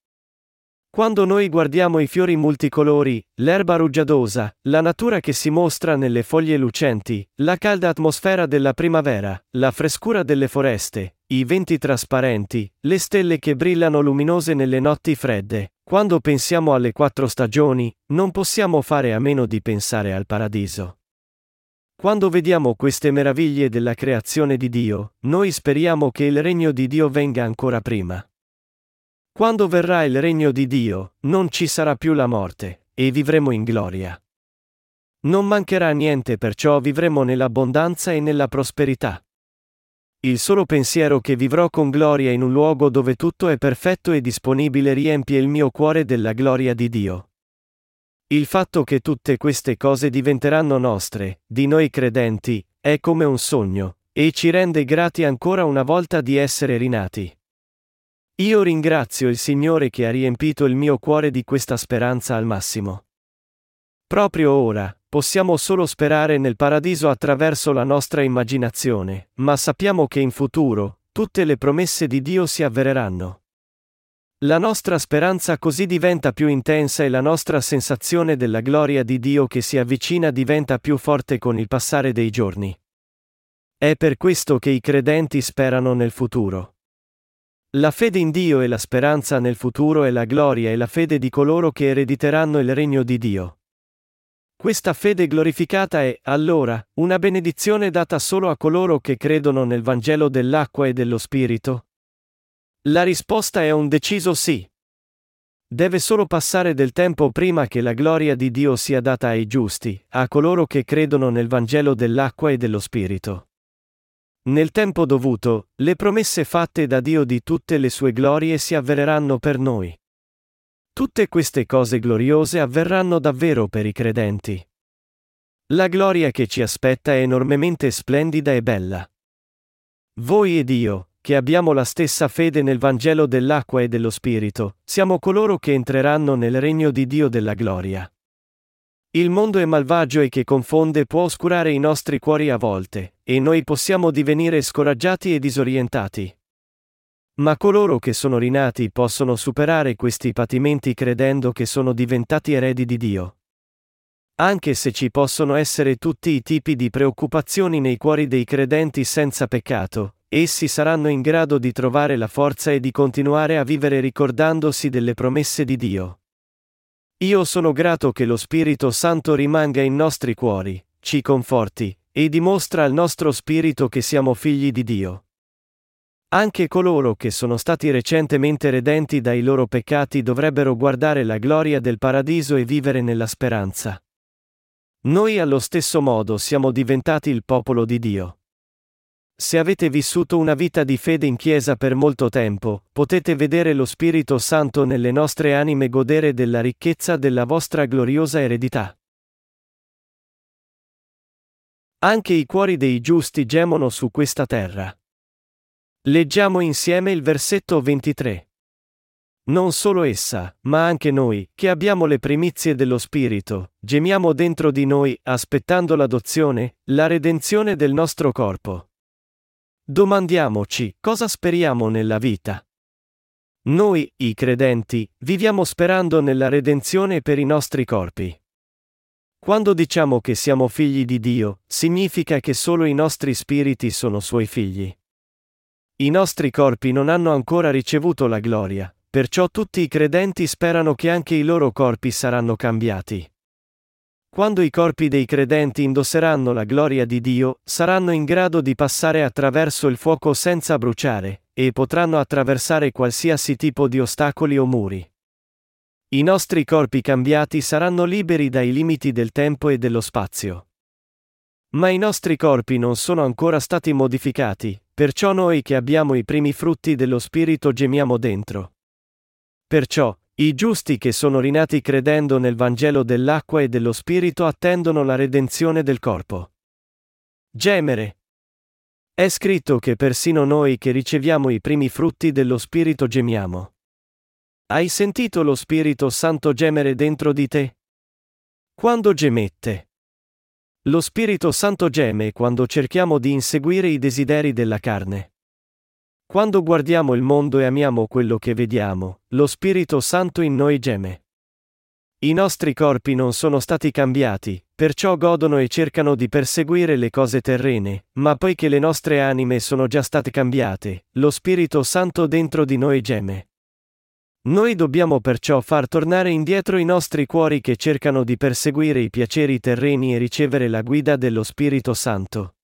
Quando 0.91 1.25
noi 1.25 1.49
guardiamo 1.49 2.01
i 2.01 2.09
fiori 2.09 2.35
multicolori, 2.35 3.25
l'erba 3.37 3.77
rugiadosa, 3.77 4.53
la 4.63 4.81
natura 4.81 5.21
che 5.21 5.33
si 5.33 5.51
mostra 5.51 5.95
nelle 5.95 6.25
foglie 6.25 6.57
lucenti, 6.57 7.25
la 7.43 7.55
calda 7.55 7.91
atmosfera 7.91 8.47
della 8.47 8.73
primavera, 8.73 9.41
la 9.51 9.71
frescura 9.71 10.25
delle 10.25 10.49
foreste, 10.49 11.19
i 11.27 11.45
venti 11.45 11.79
trasparenti, 11.79 12.69
le 12.81 12.99
stelle 12.99 13.39
che 13.39 13.55
brillano 13.55 14.01
luminose 14.01 14.53
nelle 14.53 14.81
notti 14.81 15.15
fredde, 15.15 15.75
quando 15.85 16.19
pensiamo 16.19 16.75
alle 16.75 16.91
quattro 16.91 17.29
stagioni, 17.29 17.95
non 18.07 18.33
possiamo 18.33 18.83
fare 18.83 19.15
a 19.15 19.21
meno 19.21 19.47
di 19.47 19.63
pensare 19.63 20.13
al 20.13 20.27
paradiso. 20.27 20.98
Quando 22.01 22.29
vediamo 22.29 22.77
queste 22.77 23.11
meraviglie 23.11 23.69
della 23.69 23.95
creazione 23.95 24.57
di 24.57 24.69
Dio, 24.69 25.15
noi 25.23 25.51
speriamo 25.51 26.13
che 26.13 26.27
il 26.27 26.45
regno 26.45 26.71
di 26.71 26.87
Dio 26.87 27.09
venga 27.09 27.43
ancora 27.43 27.81
prima. 27.81 28.25
Quando 29.33 29.67
verrà 29.67 30.05
il 30.05 30.21
regno 30.21 30.53
di 30.53 30.69
Dio, 30.69 31.15
non 31.23 31.51
ci 31.51 31.67
sarà 31.67 31.97
più 31.97 32.13
la 32.13 32.29
morte, 32.29 32.87
e 32.95 33.11
vivremo 33.11 33.51
in 33.51 33.65
gloria. 33.65 34.17
Non 35.23 35.49
mancherà 35.49 35.91
niente 35.91 36.39
perciò 36.39 36.79
vivremo 36.79 37.25
nell'abbondanza 37.25 38.13
e 38.13 38.21
nella 38.21 38.47
prosperità. 38.47 39.21
Il 40.21 40.39
solo 40.39 40.67
pensiero 40.67 41.19
che 41.19 41.35
vivrò 41.35 41.69
con 41.69 41.91
gloria 41.91 42.31
in 42.31 42.43
un 42.43 42.53
luogo 42.53 42.91
dove 42.91 43.17
tutto 43.17 43.49
è 43.49 43.59
perfetto 43.59 44.13
e 44.13 44.21
disponibile 44.21 44.93
riempie 44.93 45.41
il 45.41 45.49
mio 45.49 45.73
cuore 45.73 46.05
della 46.05 46.33
gloria 46.33 46.75
di 46.75 46.89
Dio. 46.89 47.28
Il 48.31 48.45
fatto 48.45 48.85
che 48.85 49.01
tutte 49.01 49.39
queste 49.39 49.79
cose 49.79 50.11
diventeranno 50.11 50.77
nostre, 50.77 51.41
di 51.47 51.67
noi 51.67 51.89
credenti, 51.89 52.63
è 52.79 53.01
come 53.01 53.25
un 53.25 53.39
sogno, 53.39 54.01
e 54.13 54.33
ci 54.33 54.51
rende 54.51 54.85
grati 54.85 55.25
ancora 55.25 55.65
una 55.65 55.83
volta 55.83 56.21
di 56.21 56.37
essere 56.37 56.77
rinati. 56.77 57.35
Io 58.43 58.63
ringrazio 58.63 59.29
il 59.29 59.39
Signore 59.39 59.89
che 59.89 60.07
ha 60.07 60.11
riempito 60.11 60.67
il 60.67 60.75
mio 60.75 60.99
cuore 60.99 61.31
di 61.31 61.43
questa 61.43 61.79
speranza 61.79 62.37
al 62.37 62.45
massimo. 62.45 63.07
Proprio 64.07 64.53
ora, 64.53 64.95
possiamo 65.09 65.57
solo 65.57 65.87
sperare 65.87 66.37
nel 66.37 66.57
paradiso 66.57 67.09
attraverso 67.09 67.73
la 67.73 67.85
nostra 67.85 68.21
immaginazione, 68.21 69.31
ma 69.37 69.57
sappiamo 69.57 70.07
che 70.07 70.21
in 70.21 70.33
futuro, 70.33 70.99
tutte 71.13 71.47
le 71.47 71.57
promesse 71.57 72.07
di 72.07 72.21
Dio 72.21 72.45
si 72.45 72.63
avvereranno. 72.63 73.38
La 74.43 74.59
nostra 74.59 75.01
speranza 75.01 75.59
così 75.59 75.85
diventa 75.85 76.31
più 76.31 76.47
intensa 76.47 77.03
e 77.03 77.09
la 77.09 77.21
nostra 77.21 77.61
sensazione 77.61 78.37
della 78.37 78.61
gloria 78.61 79.03
di 79.03 79.19
Dio 79.19 79.49
che 79.49 79.61
si 79.61 79.79
avvicina 79.79 80.31
diventa 80.31 80.79
più 80.79 80.97
forte 80.97 81.39
con 81.39 81.59
il 81.59 81.67
passare 81.67 82.13
dei 82.13 82.31
giorni. 82.31 82.73
È 83.77 83.97
per 83.97 84.17
questo 84.17 84.61
che 84.61 84.71
i 84.71 84.79
credenti 84.79 85.41
sperano 85.41 85.93
nel 85.93 86.13
futuro. 86.13 86.77
La 87.71 87.91
fede 87.91 88.21
in 88.21 88.31
Dio 88.31 88.61
e 88.61 88.69
la 88.69 88.79
speranza 88.79 89.41
nel 89.41 89.57
futuro 89.57 90.05
è 90.05 90.11
la 90.11 90.25
gloria 90.25 90.71
e 90.71 90.77
la 90.77 90.87
fede 90.87 91.19
di 91.19 91.31
coloro 91.31 91.73
che 91.73 91.89
erediteranno 91.89 92.61
il 92.61 92.73
regno 92.77 93.03
di 93.03 93.19
Dio. 93.19 93.59
Questa 94.55 94.93
fede 94.93 95.27
glorificata 95.27 96.05
è, 96.05 96.17
allora, 96.23 96.81
una 97.01 97.19
benedizione 97.19 97.91
data 97.91 98.21
solo 98.21 98.51
a 98.51 98.57
coloro 98.57 99.01
che 99.01 99.17
credono 99.17 99.65
nel 99.65 99.83
Vangelo 99.83 100.29
dell'acqua 100.29 100.87
e 100.87 100.93
dello 100.93 101.19
Spirito? 101.19 101.88
La 102.89 103.03
risposta 103.03 103.63
è 103.63 103.71
un 103.71 103.87
deciso 103.87 104.33
sì. 104.33 104.67
Deve 105.67 105.99
solo 105.99 106.25
passare 106.25 106.73
del 106.73 106.93
tempo 106.93 107.31
prima 107.31 107.67
che 107.67 107.83
la 107.83 107.93
gloria 107.93 108.35
di 108.35 108.51
Dio 108.51 108.77
sia 108.77 109.03
data 109.03 109.29
ai 109.29 109.47
giusti, 109.47 110.03
a 110.11 110.27
coloro 110.27 110.67
che 110.67 110.85
credono 110.85 111.29
nel 111.29 111.49
Vangelo 111.49 111.95
dell'acqua 111.95 112.51
e 112.51 112.57
dello 112.57 112.79
Spirito. 112.79 113.49
Nel 114.45 114.71
tempo 114.71 115.05
dovuto, 115.05 115.69
le 115.83 115.97
promesse 115.97 116.45
fatte 116.45 116.87
da 116.87 117.01
Dio 117.01 117.25
di 117.25 117.43
tutte 117.43 117.77
le 117.77 117.91
sue 117.91 118.15
glorie 118.15 118.57
si 118.57 118.75
avvereranno 118.75 119.39
per 119.39 119.59
noi. 119.59 119.95
Tutte 120.91 121.29
queste 121.29 121.67
cose 121.67 121.99
gloriose 121.99 122.59
avverranno 122.59 123.19
davvero 123.19 123.69
per 123.69 123.85
i 123.85 123.93
credenti. 123.93 124.67
La 125.75 125.89
gloria 125.89 126.31
che 126.31 126.47
ci 126.47 126.63
aspetta 126.63 127.13
è 127.13 127.21
enormemente 127.21 127.91
splendida 127.91 128.55
e 128.55 128.63
bella. 128.63 129.07
Voi 130.21 130.59
ed 130.59 130.71
io, 130.71 131.08
che 131.21 131.37
abbiamo 131.37 131.73
la 131.73 131.85
stessa 131.85 132.29
fede 132.29 132.63
nel 132.63 132.79
Vangelo 132.79 133.27
dell'acqua 133.27 133.83
e 133.83 133.89
dello 133.89 134.11
Spirito, 134.11 134.77
siamo 134.85 135.19
coloro 135.19 135.59
che 135.59 135.73
entreranno 135.73 136.35
nel 136.35 136.61
regno 136.61 136.91
di 136.91 137.07
Dio 137.07 137.29
della 137.29 137.55
gloria. 137.55 138.11
Il 139.11 139.31
mondo 139.31 139.59
è 139.59 139.65
malvagio 139.65 140.21
e 140.21 140.29
che 140.29 140.45
confonde 140.45 141.07
può 141.07 141.23
oscurare 141.23 141.73
i 141.73 141.79
nostri 141.79 142.19
cuori 142.19 142.51
a 142.51 142.59
volte, 142.59 143.15
e 143.23 143.41
noi 143.41 143.65
possiamo 143.65 144.11
divenire 144.11 144.61
scoraggiati 144.61 145.35
e 145.35 145.39
disorientati. 145.39 146.37
Ma 147.37 147.57
coloro 147.57 147.99
che 147.99 148.13
sono 148.13 148.37
rinati 148.37 148.91
possono 148.91 149.35
superare 149.35 149.97
questi 149.97 150.33
patimenti 150.33 150.93
credendo 150.93 151.53
che 151.53 151.67
sono 151.67 151.93
diventati 151.93 152.53
eredi 152.53 152.85
di 152.85 152.97
Dio. 152.97 153.37
Anche 154.41 154.75
se 154.75 154.93
ci 154.93 155.11
possono 155.11 155.55
essere 155.55 155.97
tutti 155.97 156.31
i 156.31 156.43
tipi 156.43 156.77
di 156.77 156.91
preoccupazioni 156.91 157.81
nei 157.81 157.97
cuori 157.97 158.27
dei 158.27 158.45
credenti 158.45 159.05
senza 159.05 159.47
peccato, 159.47 160.18
essi 160.29 160.69
saranno 160.69 161.09
in 161.09 161.23
grado 161.23 161.59
di 161.59 161.73
trovare 161.73 162.17
la 162.17 162.27
forza 162.27 162.71
e 162.71 162.81
di 162.81 162.91
continuare 162.91 163.57
a 163.57 163.65
vivere 163.65 164.01
ricordandosi 164.01 164.89
delle 164.91 165.15
promesse 165.15 165.65
di 165.65 165.77
Dio. 165.77 166.21
Io 167.19 167.45
sono 167.45 167.73
grato 167.73 168.13
che 168.13 168.25
lo 168.25 168.37
Spirito 168.37 168.91
Santo 168.91 169.35
rimanga 169.35 169.81
in 169.81 169.97
nostri 169.97 170.35
cuori, 170.35 170.85
ci 171.01 171.23
conforti, 171.23 171.97
e 172.13 172.29
dimostra 172.29 172.85
al 172.85 172.93
nostro 172.93 173.33
spirito 173.33 173.89
che 173.89 174.03
siamo 174.03 174.35
figli 174.35 174.71
di 174.71 174.85
Dio. 174.85 175.25
Anche 176.31 176.69
coloro 176.69 177.15
che 177.15 177.31
sono 177.31 177.57
stati 177.57 177.91
recentemente 177.91 178.69
redenti 178.69 179.21
dai 179.21 179.41
loro 179.41 179.67
peccati 179.67 180.23
dovrebbero 180.23 180.77
guardare 180.77 181.25
la 181.25 181.39
gloria 181.39 181.81
del 181.81 181.97
paradiso 181.97 182.57
e 182.57 182.65
vivere 182.65 183.01
nella 183.01 183.27
speranza. 183.27 184.03
Noi 185.03 185.39
allo 185.39 185.59
stesso 185.59 186.03
modo 186.03 186.37
siamo 186.37 186.71
diventati 186.71 187.31
il 187.31 187.45
popolo 187.45 187.85
di 187.85 187.99
Dio. 187.99 188.39
Se 189.41 189.57
avete 189.57 189.89
vissuto 189.89 190.37
una 190.37 190.55
vita 190.55 190.83
di 190.83 190.97
fede 190.97 191.25
in 191.25 191.37
Chiesa 191.37 191.77
per 191.77 191.95
molto 191.95 192.29
tempo, 192.29 192.83
potete 192.91 193.37
vedere 193.37 193.73
lo 193.73 193.85
Spirito 193.85 194.37
Santo 194.39 194.85
nelle 194.85 195.13
nostre 195.13 195.55
anime 195.55 195.89
godere 195.89 196.35
della 196.35 196.61
ricchezza 196.61 197.17
della 197.17 197.45
vostra 197.45 197.87
gloriosa 197.87 198.41
eredità. 198.41 198.99
Anche 202.01 202.33
i 202.33 202.47
cuori 202.47 202.77
dei 202.77 202.99
giusti 203.01 203.47
gemono 203.47 203.91
su 203.91 204.11
questa 204.11 204.45
terra. 204.45 204.93
Leggiamo 206.09 206.59
insieme 206.59 207.13
il 207.13 207.23
versetto 207.23 207.81
23. 207.81 208.51
Non 209.51 209.71
solo 209.71 210.03
essa, 210.03 210.53
ma 210.63 210.85
anche 210.85 211.13
noi, 211.13 211.49
che 211.55 211.69
abbiamo 211.69 212.07
le 212.07 212.19
primizie 212.19 212.75
dello 212.75 212.99
Spirito, 212.99 213.71
gemiamo 213.79 214.33
dentro 214.33 214.73
di 214.73 214.85
noi, 214.85 215.17
aspettando 215.23 215.95
l'adozione, 215.95 216.79
la 216.87 217.07
redenzione 217.07 217.77
del 217.77 217.93
nostro 217.93 218.33
corpo. 218.33 218.88
Domandiamoci, 219.91 220.97
cosa 221.01 221.27
speriamo 221.27 221.89
nella 221.89 222.19
vita? 222.19 222.63
Noi, 223.69 224.13
i 224.17 224.35
credenti, 224.35 225.11
viviamo 225.21 225.65
sperando 225.65 226.21
nella 226.21 226.51
redenzione 226.51 227.23
per 227.23 227.39
i 227.39 227.47
nostri 227.47 227.87
corpi. 227.87 228.39
Quando 229.39 229.73
diciamo 229.73 230.21
che 230.21 230.35
siamo 230.35 230.69
figli 230.69 231.07
di 231.07 231.19
Dio, 231.19 231.61
significa 231.67 232.39
che 232.39 232.53
solo 232.53 232.85
i 232.85 232.93
nostri 232.93 233.33
spiriti 233.33 233.89
sono 233.89 234.21
suoi 234.21 234.45
figli. 234.47 234.95
I 236.01 236.11
nostri 236.11 236.51
corpi 236.51 236.93
non 236.93 237.09
hanno 237.09 237.33
ancora 237.33 237.71
ricevuto 237.71 238.27
la 238.27 238.41
gloria, 238.41 238.95
perciò 239.09 239.49
tutti 239.49 239.81
i 239.81 239.89
credenti 239.89 240.47
sperano 240.47 240.95
che 240.95 241.09
anche 241.09 241.35
i 241.35 241.43
loro 241.43 241.73
corpi 241.73 242.11
saranno 242.11 242.57
cambiati. 242.57 243.27
Quando 244.39 244.63
i 244.63 244.71
corpi 244.71 245.09
dei 245.09 245.27
credenti 245.27 245.83
indosseranno 245.83 246.53
la 246.53 246.63
gloria 246.63 247.05
di 247.05 247.21
Dio, 247.21 247.59
saranno 247.65 248.13
in 248.13 248.23
grado 248.23 248.61
di 248.61 248.77
passare 248.77 249.25
attraverso 249.25 249.89
il 249.89 249.97
fuoco 249.97 250.33
senza 250.33 250.79
bruciare, 250.79 251.43
e 251.53 251.73
potranno 251.73 252.21
attraversare 252.21 252.93
qualsiasi 252.93 253.57
tipo 253.57 253.89
di 253.89 253.99
ostacoli 253.99 254.57
o 254.57 254.65
muri. 254.65 255.05
I 256.11 256.23
nostri 256.23 256.65
corpi 256.65 257.01
cambiati 257.01 257.61
saranno 257.61 258.05
liberi 258.05 258.49
dai 258.49 258.73
limiti 258.73 259.11
del 259.11 259.33
tempo 259.33 259.71
e 259.71 259.77
dello 259.77 260.01
spazio. 260.01 260.69
Ma 261.71 261.89
i 261.89 261.99
nostri 261.99 262.37
corpi 262.37 262.79
non 262.79 262.95
sono 262.95 263.25
ancora 263.25 263.59
stati 263.59 263.93
modificati, 263.93 264.81
Perciò 264.95 265.33
noi 265.33 265.63
che 265.63 265.75
abbiamo 265.75 266.15
i 266.15 266.25
primi 266.25 266.53
frutti 266.53 266.95
dello 266.95 267.19
Spirito 267.19 267.73
gemiamo 267.73 268.17
dentro. 268.19 268.75
Perciò, 269.67 270.17
i 270.41 270.55
giusti 270.55 270.99
che 270.99 271.11
sono 271.11 271.41
rinati 271.41 271.81
credendo 271.81 272.39
nel 272.39 272.55
Vangelo 272.55 273.03
dell'acqua 273.03 273.61
e 273.61 273.69
dello 273.69 273.93
Spirito 273.93 274.47
attendono 274.47 275.03
la 275.03 275.17
redenzione 275.17 275.83
del 275.83 275.99
corpo. 275.99 276.53
Gemere. 277.51 278.19
È 279.13 279.29
scritto 279.29 279.81
che 279.81 279.97
persino 279.97 280.45
noi 280.45 280.79
che 280.79 280.93
riceviamo 280.93 281.51
i 281.51 281.61
primi 281.61 281.89
frutti 281.89 282.31
dello 282.31 282.57
Spirito 282.57 283.09
gemiamo. 283.09 283.73
Hai 284.67 284.87
sentito 284.87 285.43
lo 285.43 285.57
Spirito 285.57 286.09
Santo 286.09 286.53
gemere 286.53 286.95
dentro 286.95 287.33
di 287.33 287.49
te? 287.49 287.77
Quando 288.75 289.13
gemette? 289.15 289.89
Lo 290.83 291.01
Spirito 291.01 291.51
Santo 291.51 291.89
geme 291.89 292.31
quando 292.31 292.65
cerchiamo 292.69 293.19
di 293.19 293.33
inseguire 293.33 293.89
i 293.89 293.99
desideri 293.99 294.53
della 294.53 294.79
carne. 294.79 295.33
Quando 296.31 296.63
guardiamo 296.63 297.15
il 297.15 297.23
mondo 297.23 297.59
e 297.59 297.65
amiamo 297.65 298.07
quello 298.07 298.37
che 298.37 298.53
vediamo, 298.53 299.21
lo 299.29 299.47
Spirito 299.47 299.99
Santo 299.99 300.43
in 300.43 300.57
noi 300.57 300.79
geme. 300.79 301.23
I 302.19 302.35
nostri 302.35 302.75
corpi 302.75 303.15
non 303.15 303.33
sono 303.33 303.61
stati 303.61 303.91
cambiati, 303.91 304.63
perciò 304.75 305.17
godono 305.17 305.57
e 305.57 305.69
cercano 305.69 306.15
di 306.15 306.29
perseguire 306.29 306.97
le 306.97 307.09
cose 307.09 307.41
terrene, 307.41 308.09
ma 308.19 308.37
poiché 308.37 308.69
le 308.69 308.79
nostre 308.79 309.23
anime 309.23 309.59
sono 309.59 309.87
già 309.87 310.03
state 310.03 310.31
cambiate, 310.31 311.07
lo 311.13 311.31
Spirito 311.31 311.83
Santo 311.83 312.27
dentro 312.27 312.67
di 312.67 312.77
noi 312.77 313.01
geme. 313.01 313.49
Noi 314.49 314.75
dobbiamo 314.75 315.23
perciò 315.23 315.63
far 315.63 315.89
tornare 315.89 316.29
indietro 316.29 316.77
i 316.77 316.85
nostri 316.85 317.25
cuori 317.25 317.63
che 317.63 317.77
cercano 317.77 318.23
di 318.23 318.37
perseguire 318.37 319.01
i 319.01 319.09
piaceri 319.09 319.61
terreni 319.61 320.15
e 320.15 320.19
ricevere 320.19 320.69
la 320.69 320.83
guida 320.83 321.17
dello 321.17 321.43
Spirito 321.43 321.95
Santo. 321.95 322.58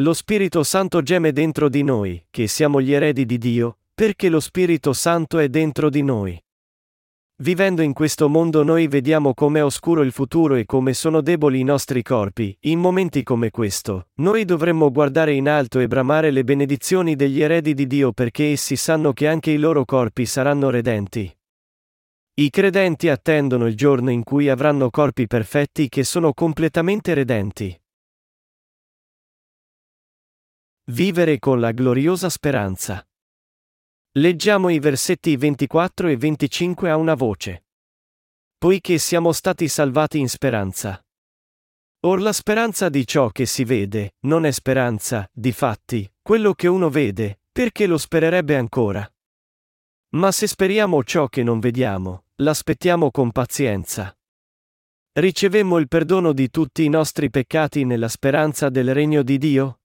Lo 0.00 0.12
Spirito 0.12 0.62
Santo 0.62 1.02
geme 1.02 1.32
dentro 1.32 1.68
di 1.68 1.82
noi, 1.82 2.24
che 2.30 2.46
siamo 2.46 2.80
gli 2.80 2.92
eredi 2.92 3.26
di 3.26 3.36
Dio, 3.36 3.78
perché 3.92 4.28
lo 4.28 4.38
Spirito 4.38 4.92
Santo 4.92 5.40
è 5.40 5.48
dentro 5.48 5.90
di 5.90 6.02
noi. 6.04 6.40
Vivendo 7.38 7.82
in 7.82 7.92
questo 7.94 8.28
mondo 8.28 8.62
noi 8.62 8.86
vediamo 8.86 9.34
com'è 9.34 9.64
oscuro 9.64 10.02
il 10.02 10.12
futuro 10.12 10.54
e 10.54 10.66
come 10.66 10.94
sono 10.94 11.20
deboli 11.20 11.58
i 11.58 11.64
nostri 11.64 12.02
corpi, 12.02 12.56
in 12.60 12.78
momenti 12.78 13.24
come 13.24 13.50
questo, 13.50 14.10
noi 14.18 14.44
dovremmo 14.44 14.92
guardare 14.92 15.32
in 15.32 15.48
alto 15.48 15.80
e 15.80 15.88
bramare 15.88 16.30
le 16.30 16.44
benedizioni 16.44 17.16
degli 17.16 17.42
eredi 17.42 17.74
di 17.74 17.88
Dio 17.88 18.12
perché 18.12 18.52
essi 18.52 18.76
sanno 18.76 19.12
che 19.12 19.26
anche 19.26 19.50
i 19.50 19.58
loro 19.58 19.84
corpi 19.84 20.26
saranno 20.26 20.70
redenti. 20.70 21.28
I 22.34 22.50
credenti 22.50 23.08
attendono 23.08 23.66
il 23.66 23.74
giorno 23.74 24.12
in 24.12 24.22
cui 24.22 24.48
avranno 24.48 24.90
corpi 24.90 25.26
perfetti 25.26 25.88
che 25.88 26.04
sono 26.04 26.32
completamente 26.34 27.14
redenti. 27.14 27.76
Vivere 30.90 31.38
con 31.38 31.60
la 31.60 31.72
gloriosa 31.72 32.30
speranza. 32.30 33.06
Leggiamo 34.12 34.70
i 34.70 34.78
versetti 34.78 35.36
24 35.36 36.08
e 36.08 36.16
25 36.16 36.88
a 36.88 36.96
una 36.96 37.12
voce. 37.12 37.66
Poiché 38.56 38.96
siamo 38.96 39.32
stati 39.32 39.68
salvati 39.68 40.18
in 40.18 40.30
speranza. 40.30 40.98
Or 42.06 42.22
la 42.22 42.32
speranza 42.32 42.88
di 42.88 43.06
ciò 43.06 43.28
che 43.28 43.44
si 43.44 43.64
vede, 43.64 44.14
non 44.20 44.46
è 44.46 44.50
speranza, 44.50 45.28
di 45.30 45.52
fatti, 45.52 46.10
quello 46.22 46.54
che 46.54 46.68
uno 46.68 46.88
vede, 46.88 47.42
perché 47.52 47.86
lo 47.86 47.98
spererebbe 47.98 48.56
ancora. 48.56 49.06
Ma 50.14 50.32
se 50.32 50.46
speriamo 50.46 51.04
ciò 51.04 51.28
che 51.28 51.42
non 51.42 51.60
vediamo, 51.60 52.24
l'aspettiamo 52.36 53.10
con 53.10 53.30
pazienza. 53.30 54.16
Ricevemmo 55.12 55.76
il 55.76 55.86
perdono 55.86 56.32
di 56.32 56.48
tutti 56.48 56.82
i 56.82 56.88
nostri 56.88 57.28
peccati 57.28 57.84
nella 57.84 58.08
speranza 58.08 58.70
del 58.70 58.94
regno 58.94 59.22
di 59.22 59.36
Dio? 59.36 59.78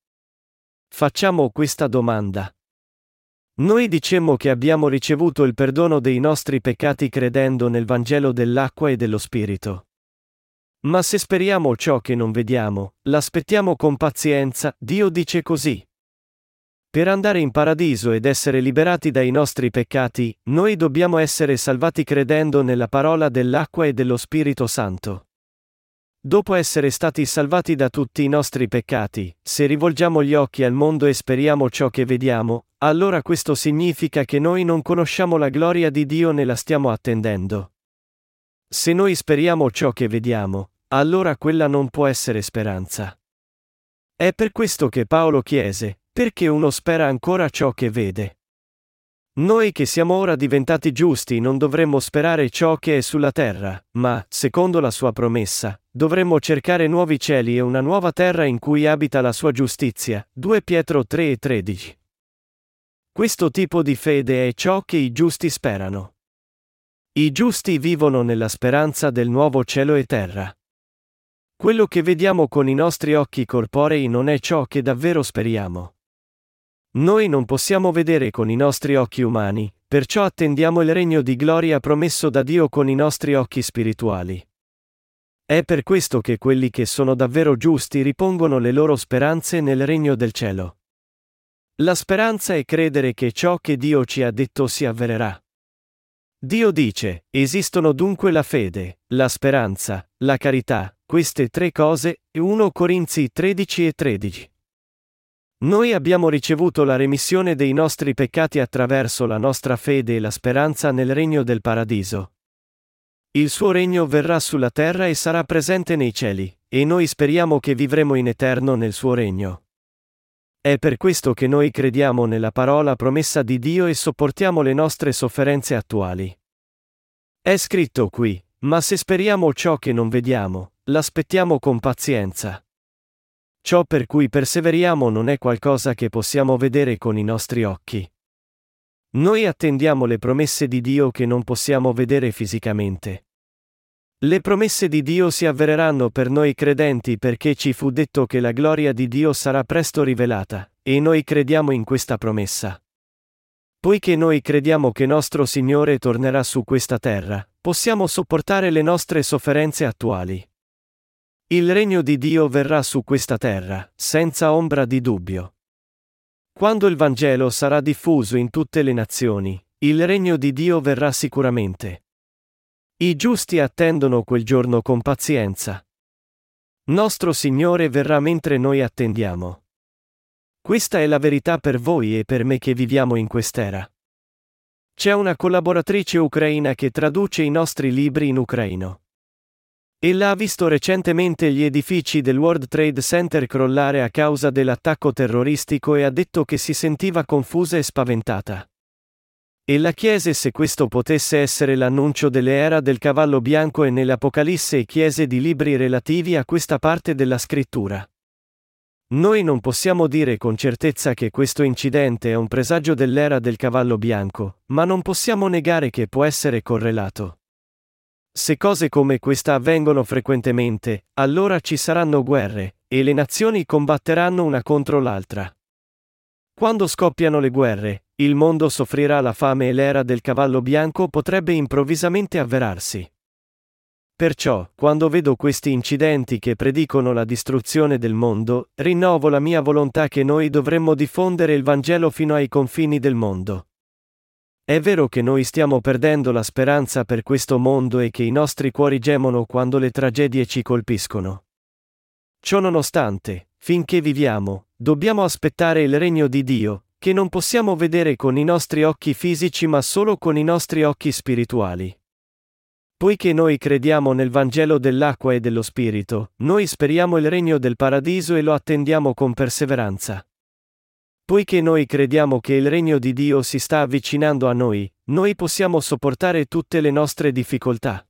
Facciamo 0.95 1.49
questa 1.49 1.87
domanda. 1.87 2.53
Noi 3.61 3.87
dicemmo 3.87 4.35
che 4.35 4.51
abbiamo 4.51 4.87
ricevuto 4.87 5.43
il 5.43 5.55
perdono 5.55 5.99
dei 5.99 6.19
nostri 6.19 6.61
peccati 6.61 7.09
credendo 7.09 7.67
nel 7.67 7.85
Vangelo 7.85 8.31
dell'acqua 8.31 8.91
e 8.91 8.95
dello 8.95 9.17
Spirito. 9.17 9.87
Ma 10.81 11.01
se 11.01 11.17
speriamo 11.17 11.75
ciò 11.75 11.99
che 11.99 12.13
non 12.13 12.31
vediamo, 12.31 12.93
l'aspettiamo 13.09 13.75
con 13.75 13.97
pazienza, 13.97 14.71
Dio 14.77 15.09
dice 15.09 15.41
così. 15.41 15.83
Per 16.91 17.07
andare 17.07 17.39
in 17.39 17.49
paradiso 17.49 18.11
ed 18.11 18.25
essere 18.25 18.59
liberati 18.59 19.09
dai 19.09 19.31
nostri 19.31 19.71
peccati, 19.71 20.37
noi 20.49 20.75
dobbiamo 20.75 21.17
essere 21.17 21.57
salvati 21.57 22.03
credendo 22.03 22.61
nella 22.61 22.87
parola 22.87 23.29
dell'acqua 23.29 23.87
e 23.87 23.93
dello 23.93 24.15
Spirito 24.15 24.67
Santo. 24.67 25.25
Dopo 26.25 26.53
essere 26.53 26.89
stati 26.89 27.25
salvati 27.25 27.75
da 27.75 27.89
tutti 27.89 28.23
i 28.23 28.29
nostri 28.29 28.69
peccati, 28.69 29.35
se 29.41 29.65
rivolgiamo 29.65 30.23
gli 30.23 30.33
occhi 30.33 30.63
al 30.63 30.71
mondo 30.71 31.05
e 31.05 31.13
speriamo 31.13 31.69
ciò 31.69 31.89
che 31.89 32.05
vediamo, 32.05 32.67
allora 32.77 33.21
questo 33.21 33.55
significa 33.55 34.23
che 34.23 34.39
noi 34.39 34.63
non 34.63 34.81
conosciamo 34.81 35.35
la 35.35 35.49
gloria 35.49 35.89
di 35.89 36.05
Dio 36.05 36.31
né 36.31 36.45
la 36.45 36.55
stiamo 36.55 36.91
attendendo. 36.91 37.73
Se 38.69 38.93
noi 38.93 39.15
speriamo 39.15 39.69
ciò 39.69 39.91
che 39.91 40.07
vediamo, 40.07 40.69
allora 40.93 41.35
quella 41.35 41.67
non 41.67 41.89
può 41.89 42.07
essere 42.07 42.41
speranza. 42.41 43.19
È 44.15 44.31
per 44.31 44.53
questo 44.53 44.87
che 44.87 45.05
Paolo 45.05 45.41
chiese, 45.41 46.03
perché 46.09 46.47
uno 46.47 46.69
spera 46.69 47.05
ancora 47.05 47.49
ciò 47.49 47.73
che 47.73 47.89
vede. 47.89 48.37
Noi 49.35 49.71
che 49.71 49.87
siamo 49.87 50.13
ora 50.13 50.35
diventati 50.35 50.91
giusti 50.91 51.39
non 51.39 51.57
dovremmo 51.57 51.99
sperare 51.99 52.51
ciò 52.51 52.77
che 52.77 52.97
è 52.97 53.01
sulla 53.01 53.31
terra, 53.31 53.83
ma, 53.93 54.23
secondo 54.29 54.79
la 54.79 54.91
sua 54.91 55.11
promessa, 55.11 55.79
dovremmo 55.89 56.39
cercare 56.39 56.85
nuovi 56.85 57.19
cieli 57.19 57.57
e 57.57 57.59
una 57.59 57.81
nuova 57.81 58.11
terra 58.11 58.45
in 58.45 58.59
cui 58.59 58.85
abita 58.85 59.21
la 59.21 59.31
sua 59.31 59.51
giustizia. 59.51 60.23
2 60.31 60.61
Pietro 60.61 61.03
3 61.03 61.31
e 61.31 61.37
13. 61.37 61.97
Questo 63.11 63.49
tipo 63.49 63.81
di 63.81 63.95
fede 63.95 64.49
è 64.49 64.53
ciò 64.53 64.83
che 64.83 64.97
i 64.97 65.11
giusti 65.11 65.49
sperano. 65.49 66.13
I 67.13 67.31
giusti 67.31 67.79
vivono 67.79 68.21
nella 68.21 68.47
speranza 68.47 69.09
del 69.09 69.29
nuovo 69.29 69.63
cielo 69.63 69.95
e 69.95 70.03
terra. 70.03 70.55
Quello 71.55 71.87
che 71.87 72.03
vediamo 72.03 72.47
con 72.47 72.69
i 72.69 72.75
nostri 72.75 73.15
occhi 73.15 73.45
corporei 73.45 74.07
non 74.07 74.29
è 74.29 74.37
ciò 74.37 74.65
che 74.65 74.83
davvero 74.83 75.23
speriamo. 75.23 75.95
Noi 76.95 77.27
non 77.27 77.45
possiamo 77.45 77.91
vedere 77.91 78.29
con 78.29 78.51
i 78.51 78.55
nostri 78.55 78.95
occhi 78.95 79.23
umani, 79.23 79.71
perciò 79.87 80.23
attendiamo 80.23 80.81
il 80.81 80.93
regno 80.93 81.23
di 81.23 81.35
gloria 81.35 81.79
promesso 81.79 82.29
da 82.29 82.43
Dio 82.43 82.69
con 82.69 82.87
i 82.87 82.93
nostri 82.93 83.33
occhi 83.33 83.63
spirituali. 83.63 84.45
È 85.43 85.63
per 85.63 85.81
questo 85.81 86.21
che 86.21 86.37
quelli 86.37 86.69
che 86.69 86.85
sono 86.85 87.15
davvero 87.15 87.57
giusti 87.57 88.03
ripongono 88.03 88.59
le 88.59 88.71
loro 88.71 88.95
speranze 88.95 89.59
nel 89.59 89.87
regno 89.87 90.13
del 90.13 90.31
cielo. 90.33 90.77
La 91.77 91.95
speranza 91.95 92.53
è 92.53 92.63
credere 92.63 93.15
che 93.15 93.31
ciò 93.31 93.57
che 93.57 93.75
Dio 93.75 94.05
ci 94.05 94.21
ha 94.21 94.29
detto 94.29 94.67
si 94.67 94.85
avvererà. 94.85 95.43
Dio 96.37 96.69
dice, 96.69 97.25
esistono 97.31 97.91
dunque 97.91 98.29
la 98.29 98.43
fede, 98.43 98.99
la 99.13 99.27
speranza, 99.29 100.07
la 100.17 100.37
carità, 100.37 100.95
queste 101.05 101.47
tre 101.47 101.71
cose, 101.71 102.21
1 102.37 102.71
Corinzi 102.71 103.31
13 103.31 103.87
e 103.87 103.91
13. 103.93 104.52
Noi 105.63 105.93
abbiamo 105.93 106.27
ricevuto 106.27 106.83
la 106.83 106.97
remissione 106.97 107.55
dei 107.55 107.71
nostri 107.71 108.13
peccati 108.13 108.59
attraverso 108.59 109.25
la 109.25 109.37
nostra 109.37 109.77
fede 109.77 110.17
e 110.17 110.19
la 110.19 110.29
speranza 110.29 110.91
nel 110.91 111.13
regno 111.13 111.41
del 111.41 111.61
paradiso. 111.61 112.33
Il 113.31 113.49
suo 113.49 113.71
regno 113.71 114.05
verrà 114.05 114.41
sulla 114.41 114.69
terra 114.69 115.07
e 115.07 115.13
sarà 115.13 115.45
presente 115.45 115.95
nei 115.95 116.13
cieli, 116.13 116.53
e 116.67 116.83
noi 116.83 117.07
speriamo 117.07 117.61
che 117.61 117.75
vivremo 117.75 118.15
in 118.15 118.27
eterno 118.27 118.75
nel 118.75 118.91
suo 118.91 119.13
regno. 119.13 119.63
È 120.59 120.77
per 120.77 120.97
questo 120.97 121.33
che 121.33 121.47
noi 121.47 121.71
crediamo 121.71 122.25
nella 122.25 122.51
parola 122.51 122.97
promessa 122.97 123.41
di 123.41 123.57
Dio 123.57 123.85
e 123.85 123.93
sopportiamo 123.93 124.61
le 124.61 124.73
nostre 124.73 125.13
sofferenze 125.13 125.75
attuali. 125.75 126.37
È 127.41 127.55
scritto 127.55 128.09
qui, 128.09 128.41
ma 128.59 128.81
se 128.81 128.97
speriamo 128.97 129.53
ciò 129.53 129.77
che 129.77 129.93
non 129.93 130.09
vediamo, 130.09 130.73
l'aspettiamo 130.83 131.57
con 131.59 131.79
pazienza. 131.79 132.61
Ciò 133.65 133.85
per 133.85 134.07
cui 134.07 134.27
perseveriamo 134.27 135.09
non 135.09 135.29
è 135.29 135.37
qualcosa 135.37 135.93
che 135.93 136.09
possiamo 136.09 136.57
vedere 136.57 136.97
con 136.97 137.17
i 137.17 137.23
nostri 137.23 137.63
occhi. 137.63 138.05
Noi 139.11 139.45
attendiamo 139.45 140.03
le 140.03 140.17
promesse 140.17 140.67
di 140.67 140.81
Dio 140.81 141.11
che 141.11 141.25
non 141.25 141.45
possiamo 141.45 141.93
vedere 141.93 142.33
fisicamente. 142.33 143.27
Le 144.17 144.41
promesse 144.41 144.89
di 144.89 145.01
Dio 145.01 145.29
si 145.29 145.45
avvereranno 145.45 146.09
per 146.09 146.29
noi 146.29 146.53
credenti 146.55 147.17
perché 147.17 147.55
ci 147.55 147.71
fu 147.71 147.89
detto 147.89 148.25
che 148.25 148.41
la 148.41 148.51
gloria 148.51 148.91
di 148.91 149.07
Dio 149.07 149.31
sarà 149.31 149.63
presto 149.63 150.03
rivelata, 150.03 150.69
e 150.81 150.99
noi 150.99 151.23
crediamo 151.23 151.71
in 151.71 151.85
questa 151.85 152.17
promessa. 152.17 152.77
Poiché 153.79 154.17
noi 154.17 154.41
crediamo 154.41 154.91
che 154.91 155.05
nostro 155.05 155.45
Signore 155.45 155.99
tornerà 155.99 156.43
su 156.43 156.65
questa 156.65 156.99
terra, 156.99 157.47
possiamo 157.61 158.07
sopportare 158.07 158.71
le 158.71 158.81
nostre 158.81 159.23
sofferenze 159.23 159.85
attuali. 159.85 160.45
Il 161.47 161.71
regno 161.73 162.01
di 162.01 162.17
Dio 162.17 162.47
verrà 162.47 162.81
su 162.81 163.03
questa 163.03 163.37
terra, 163.37 163.91
senza 163.95 164.53
ombra 164.53 164.85
di 164.85 165.01
dubbio. 165.01 165.55
Quando 166.53 166.87
il 166.87 166.95
Vangelo 166.95 167.49
sarà 167.49 167.81
diffuso 167.81 168.37
in 168.37 168.49
tutte 168.49 168.81
le 168.81 168.93
nazioni, 168.93 169.63
il 169.79 170.05
regno 170.07 170.37
di 170.37 170.53
Dio 170.53 170.79
verrà 170.79 171.11
sicuramente. 171.11 172.05
I 172.97 173.15
giusti 173.15 173.59
attendono 173.59 174.23
quel 174.23 174.45
giorno 174.45 174.81
con 174.81 175.01
pazienza. 175.01 175.85
Nostro 176.85 177.33
Signore 177.33 177.89
verrà 177.89 178.19
mentre 178.19 178.57
noi 178.57 178.81
attendiamo. 178.81 179.63
Questa 180.61 180.99
è 180.99 181.07
la 181.07 181.17
verità 181.19 181.57
per 181.57 181.77
voi 181.77 182.17
e 182.17 182.23
per 182.23 182.45
me 182.45 182.57
che 182.57 182.73
viviamo 182.73 183.17
in 183.17 183.27
quest'era. 183.27 183.85
C'è 184.93 185.11
una 185.11 185.35
collaboratrice 185.35 186.17
ucraina 186.17 186.75
che 186.75 186.89
traduce 186.89 187.43
i 187.43 187.49
nostri 187.49 187.91
libri 187.91 188.29
in 188.29 188.37
ucraino. 188.37 189.02
Ella 190.05 190.31
ha 190.31 190.35
visto 190.35 190.67
recentemente 190.67 191.49
gli 191.53 191.63
edifici 191.63 192.19
del 192.19 192.37
World 192.37 192.67
Trade 192.67 192.99
Center 192.99 193.45
crollare 193.45 194.03
a 194.03 194.09
causa 194.09 194.49
dell'attacco 194.49 195.13
terroristico 195.13 195.95
e 195.95 196.03
ha 196.03 196.09
detto 196.09 196.43
che 196.43 196.57
si 196.57 196.73
sentiva 196.73 197.23
confusa 197.23 197.77
e 197.77 197.83
spaventata. 197.83 198.69
Ella 199.63 199.93
chiese 199.93 200.33
se 200.33 200.51
questo 200.51 200.89
potesse 200.89 201.37
essere 201.37 201.77
l'annuncio 201.77 202.27
dell'era 202.27 202.81
del 202.81 202.97
cavallo 202.97 203.39
bianco 203.39 203.85
e 203.85 203.91
nell'Apocalisse 203.91 204.79
e 204.79 204.83
chiese 204.83 205.25
di 205.25 205.39
libri 205.39 205.77
relativi 205.77 206.35
a 206.35 206.43
questa 206.43 206.79
parte 206.79 207.15
della 207.15 207.37
scrittura. 207.37 208.05
Noi 209.13 209.41
non 209.41 209.61
possiamo 209.61 210.07
dire 210.07 210.35
con 210.35 210.57
certezza 210.57 211.13
che 211.13 211.29
questo 211.29 211.63
incidente 211.63 212.31
è 212.31 212.35
un 212.35 212.49
presagio 212.49 212.93
dell'era 212.93 213.39
del 213.39 213.55
cavallo 213.55 213.97
bianco, 213.97 214.57
ma 214.65 214.83
non 214.83 215.01
possiamo 215.01 215.47
negare 215.47 215.89
che 215.89 216.09
può 216.09 216.25
essere 216.25 216.61
correlato. 216.61 217.37
Se 218.35 218.57
cose 218.57 218.89
come 218.89 219.19
questa 219.19 219.53
avvengono 219.53 220.03
frequentemente, 220.03 221.05
allora 221.13 221.59
ci 221.59 221.77
saranno 221.77 222.23
guerre, 222.23 222.77
e 222.87 223.03
le 223.03 223.13
nazioni 223.13 223.63
combatteranno 223.63 224.43
una 224.43 224.63
contro 224.63 224.99
l'altra. 224.99 225.55
Quando 226.51 226.87
scoppiano 226.87 227.39
le 227.39 227.51
guerre, 227.51 228.05
il 228.15 228.33
mondo 228.33 228.69
soffrirà 228.69 229.21
la 229.21 229.33
fame 229.33 229.69
e 229.69 229.71
l'era 229.73 230.01
del 230.01 230.21
cavallo 230.21 230.63
bianco 230.63 231.09
potrebbe 231.09 231.53
improvvisamente 231.53 232.39
avverarsi. 232.39 233.07
Perciò, 234.15 234.67
quando 234.73 235.09
vedo 235.09 235.35
questi 235.35 235.71
incidenti 235.71 236.39
che 236.39 236.55
predicono 236.55 237.13
la 237.13 237.25
distruzione 237.25 237.99
del 237.99 238.13
mondo, 238.13 238.69
rinnovo 238.75 239.29
la 239.29 239.39
mia 239.39 239.61
volontà 239.61 240.07
che 240.07 240.23
noi 240.23 240.49
dovremmo 240.49 240.95
diffondere 240.95 241.53
il 241.53 241.61
Vangelo 241.61 242.09
fino 242.09 242.33
ai 242.33 242.47
confini 242.47 242.97
del 242.97 243.13
mondo. 243.13 243.67
È 244.65 244.79
vero 244.79 245.09
che 245.09 245.21
noi 245.21 245.43
stiamo 245.43 245.81
perdendo 245.81 246.31
la 246.31 246.41
speranza 246.41 247.03
per 247.03 247.21
questo 247.21 247.59
mondo 247.59 247.99
e 247.99 248.09
che 248.11 248.23
i 248.23 248.31
nostri 248.31 248.71
cuori 248.71 248.97
gemono 248.97 249.43
quando 249.45 249.77
le 249.77 249.91
tragedie 249.91 250.45
ci 250.45 250.61
colpiscono. 250.61 251.43
Ciò 252.39 252.61
nonostante, 252.61 253.49
finché 253.57 253.99
viviamo, 253.99 254.67
dobbiamo 254.73 255.25
aspettare 255.25 255.81
il 255.81 255.99
regno 255.99 256.29
di 256.29 256.43
Dio, 256.43 256.85
che 256.97 257.11
non 257.11 257.27
possiamo 257.27 257.75
vedere 257.75 258.15
con 258.15 258.37
i 258.37 258.45
nostri 258.45 258.85
occhi 258.85 259.13
fisici 259.13 259.67
ma 259.67 259.81
solo 259.81 260.15
con 260.15 260.37
i 260.37 260.43
nostri 260.43 260.83
occhi 260.83 261.11
spirituali. 261.11 261.93
Poiché 262.95 263.33
noi 263.33 263.57
crediamo 263.57 264.13
nel 264.13 264.29
Vangelo 264.29 264.79
dell'acqua 264.79 265.33
e 265.33 265.41
dello 265.41 265.61
Spirito, 265.61 266.31
noi 266.37 266.67
speriamo 266.67 267.17
il 267.17 267.29
regno 267.29 267.57
del 267.57 267.75
paradiso 267.75 268.35
e 268.35 268.41
lo 268.41 268.53
attendiamo 268.53 269.13
con 269.13 269.33
perseveranza. 269.33 270.25
Poiché 271.25 271.61
noi 271.61 271.85
crediamo 271.85 272.41
che 272.41 272.55
il 272.55 272.69
regno 272.69 272.99
di 272.99 273.13
Dio 273.13 273.41
si 273.43 273.57
sta 273.57 273.79
avvicinando 273.79 274.49
a 274.49 274.53
noi, 274.53 274.91
noi 275.05 275.35
possiamo 275.35 275.79
sopportare 275.79 276.45
tutte 276.45 276.81
le 276.81 276.91
nostre 276.91 277.31
difficoltà. 277.31 278.05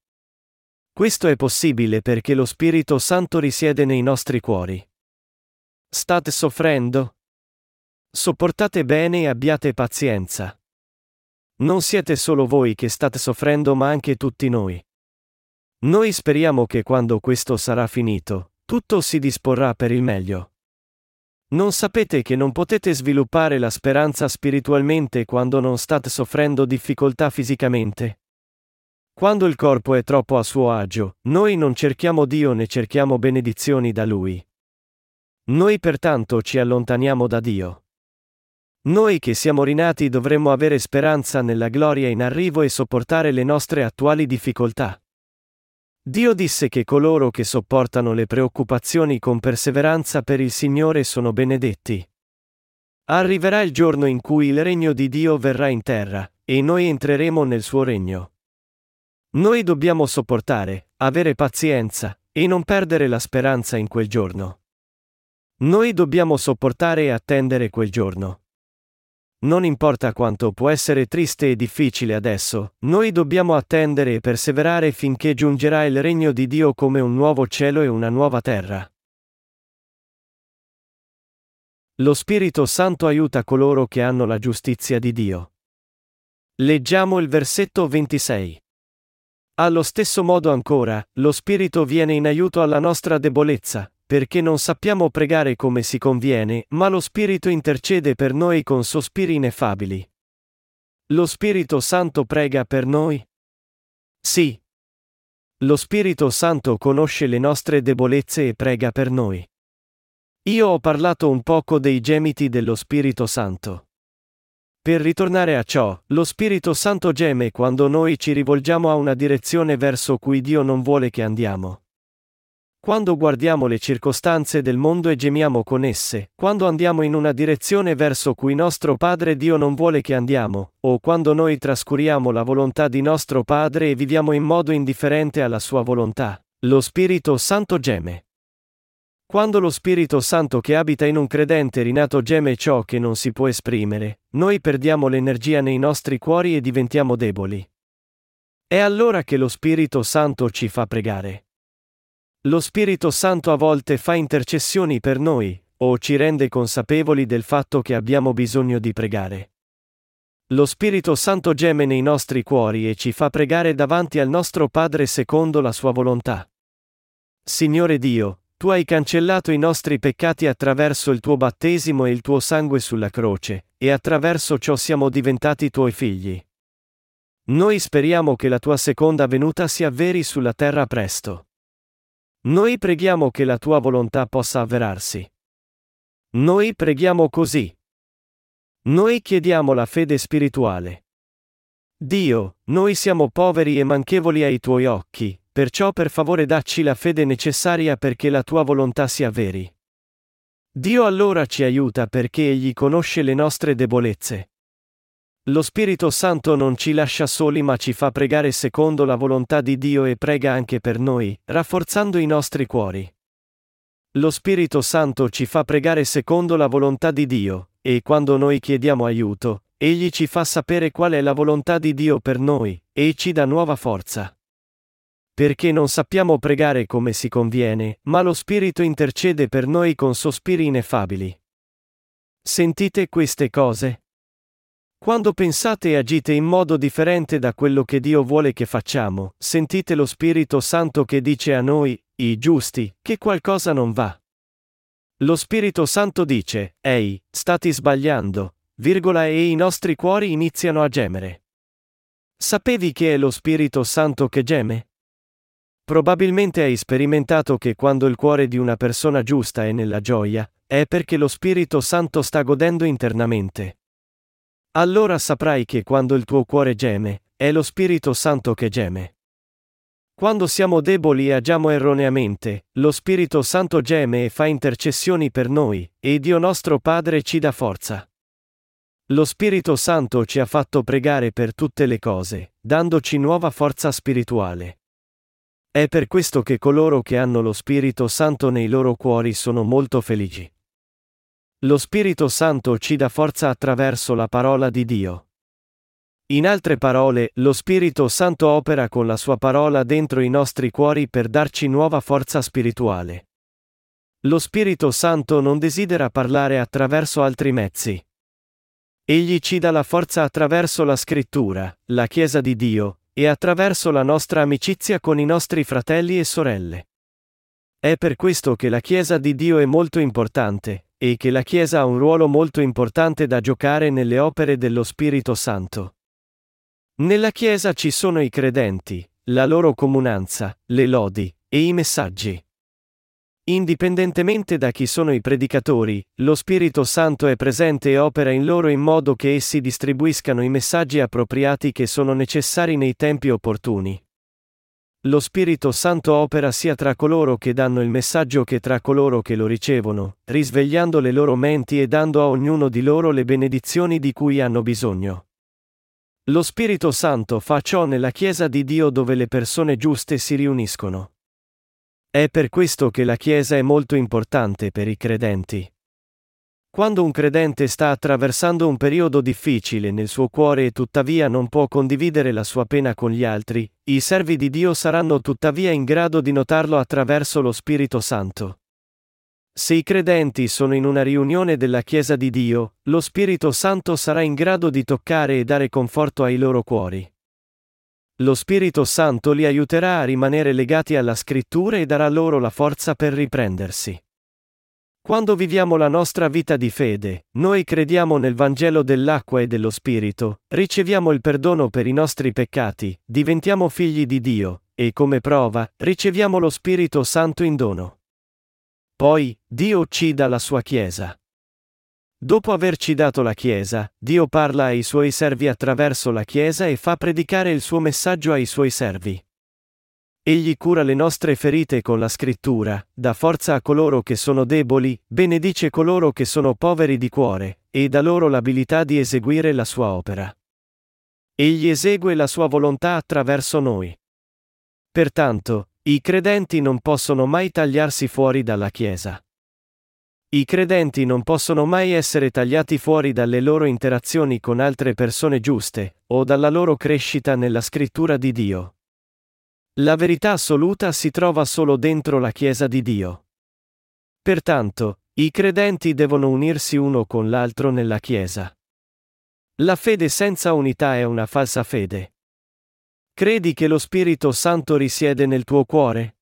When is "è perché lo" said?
260.66-261.28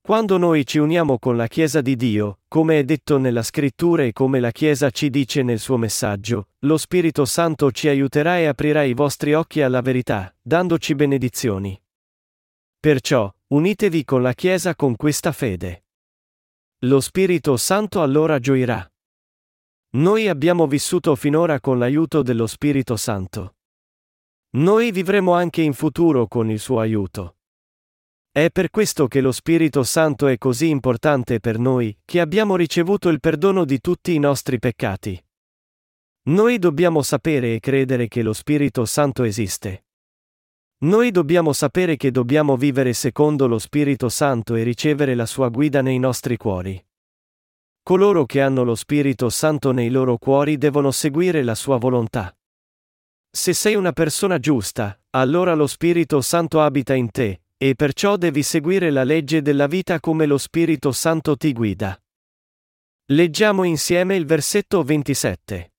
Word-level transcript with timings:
Quando 0.00 0.36
noi 0.36 0.64
ci 0.64 0.78
uniamo 0.78 1.18
con 1.18 1.36
la 1.36 1.48
Chiesa 1.48 1.80
di 1.80 1.96
Dio, 1.96 2.42
come 2.46 2.78
è 2.78 2.84
detto 2.84 3.18
nella 3.18 3.42
Scrittura 3.42 4.04
e 4.04 4.12
come 4.12 4.38
la 4.38 4.52
Chiesa 4.52 4.88
ci 4.90 5.10
dice 5.10 5.42
nel 5.42 5.58
suo 5.58 5.78
messaggio, 5.78 6.50
lo 6.60 6.76
Spirito 6.76 7.24
Santo 7.24 7.72
ci 7.72 7.88
aiuterà 7.88 8.38
e 8.38 8.46
aprirà 8.46 8.84
i 8.84 8.94
vostri 8.94 9.34
occhi 9.34 9.62
alla 9.62 9.80
verità, 9.80 10.32
dandoci 10.40 10.94
benedizioni. 10.94 11.76
Perciò, 12.82 13.32
unitevi 13.54 14.02
con 14.02 14.22
la 14.22 14.32
Chiesa 14.32 14.74
con 14.74 14.96
questa 14.96 15.30
fede. 15.30 15.84
Lo 16.78 17.00
Spirito 17.00 17.56
Santo 17.56 18.02
allora 18.02 18.40
gioirà. 18.40 18.84
Noi 19.90 20.26
abbiamo 20.26 20.66
vissuto 20.66 21.14
finora 21.14 21.60
con 21.60 21.78
l'aiuto 21.78 22.22
dello 22.22 22.48
Spirito 22.48 22.96
Santo. 22.96 23.54
Noi 24.56 24.90
vivremo 24.90 25.32
anche 25.32 25.62
in 25.62 25.74
futuro 25.74 26.26
con 26.26 26.50
il 26.50 26.58
suo 26.58 26.80
aiuto. 26.80 27.36
È 28.32 28.50
per 28.50 28.70
questo 28.70 29.06
che 29.06 29.20
lo 29.20 29.30
Spirito 29.30 29.84
Santo 29.84 30.26
è 30.26 30.36
così 30.36 30.68
importante 30.68 31.38
per 31.38 31.60
noi, 31.60 31.96
che 32.04 32.18
abbiamo 32.18 32.56
ricevuto 32.56 33.10
il 33.10 33.20
perdono 33.20 33.64
di 33.64 33.80
tutti 33.80 34.12
i 34.12 34.18
nostri 34.18 34.58
peccati. 34.58 35.24
Noi 36.30 36.58
dobbiamo 36.58 37.00
sapere 37.02 37.54
e 37.54 37.60
credere 37.60 38.08
che 38.08 38.22
lo 38.22 38.32
Spirito 38.32 38.84
Santo 38.86 39.22
esiste. 39.22 39.84
Noi 40.82 41.12
dobbiamo 41.12 41.52
sapere 41.52 41.96
che 41.96 42.10
dobbiamo 42.10 42.56
vivere 42.56 42.92
secondo 42.92 43.46
lo 43.46 43.60
Spirito 43.60 44.08
Santo 44.08 44.56
e 44.56 44.64
ricevere 44.64 45.14
la 45.14 45.26
sua 45.26 45.48
guida 45.48 45.80
nei 45.80 46.00
nostri 46.00 46.36
cuori. 46.36 46.84
Coloro 47.84 48.26
che 48.26 48.40
hanno 48.40 48.64
lo 48.64 48.74
Spirito 48.74 49.30
Santo 49.30 49.70
nei 49.70 49.90
loro 49.90 50.18
cuori 50.18 50.58
devono 50.58 50.90
seguire 50.90 51.44
la 51.44 51.54
sua 51.54 51.76
volontà. 51.76 52.36
Se 53.30 53.52
sei 53.52 53.76
una 53.76 53.92
persona 53.92 54.40
giusta, 54.40 55.00
allora 55.10 55.54
lo 55.54 55.68
Spirito 55.68 56.20
Santo 56.20 56.60
abita 56.60 56.94
in 56.94 57.12
te, 57.12 57.42
e 57.56 57.76
perciò 57.76 58.16
devi 58.16 58.42
seguire 58.42 58.90
la 58.90 59.04
legge 59.04 59.40
della 59.40 59.68
vita 59.68 60.00
come 60.00 60.26
lo 60.26 60.36
Spirito 60.36 60.90
Santo 60.90 61.36
ti 61.36 61.52
guida. 61.52 61.96
Leggiamo 63.12 63.62
insieme 63.62 64.16
il 64.16 64.26
versetto 64.26 64.82
27. 64.82 65.74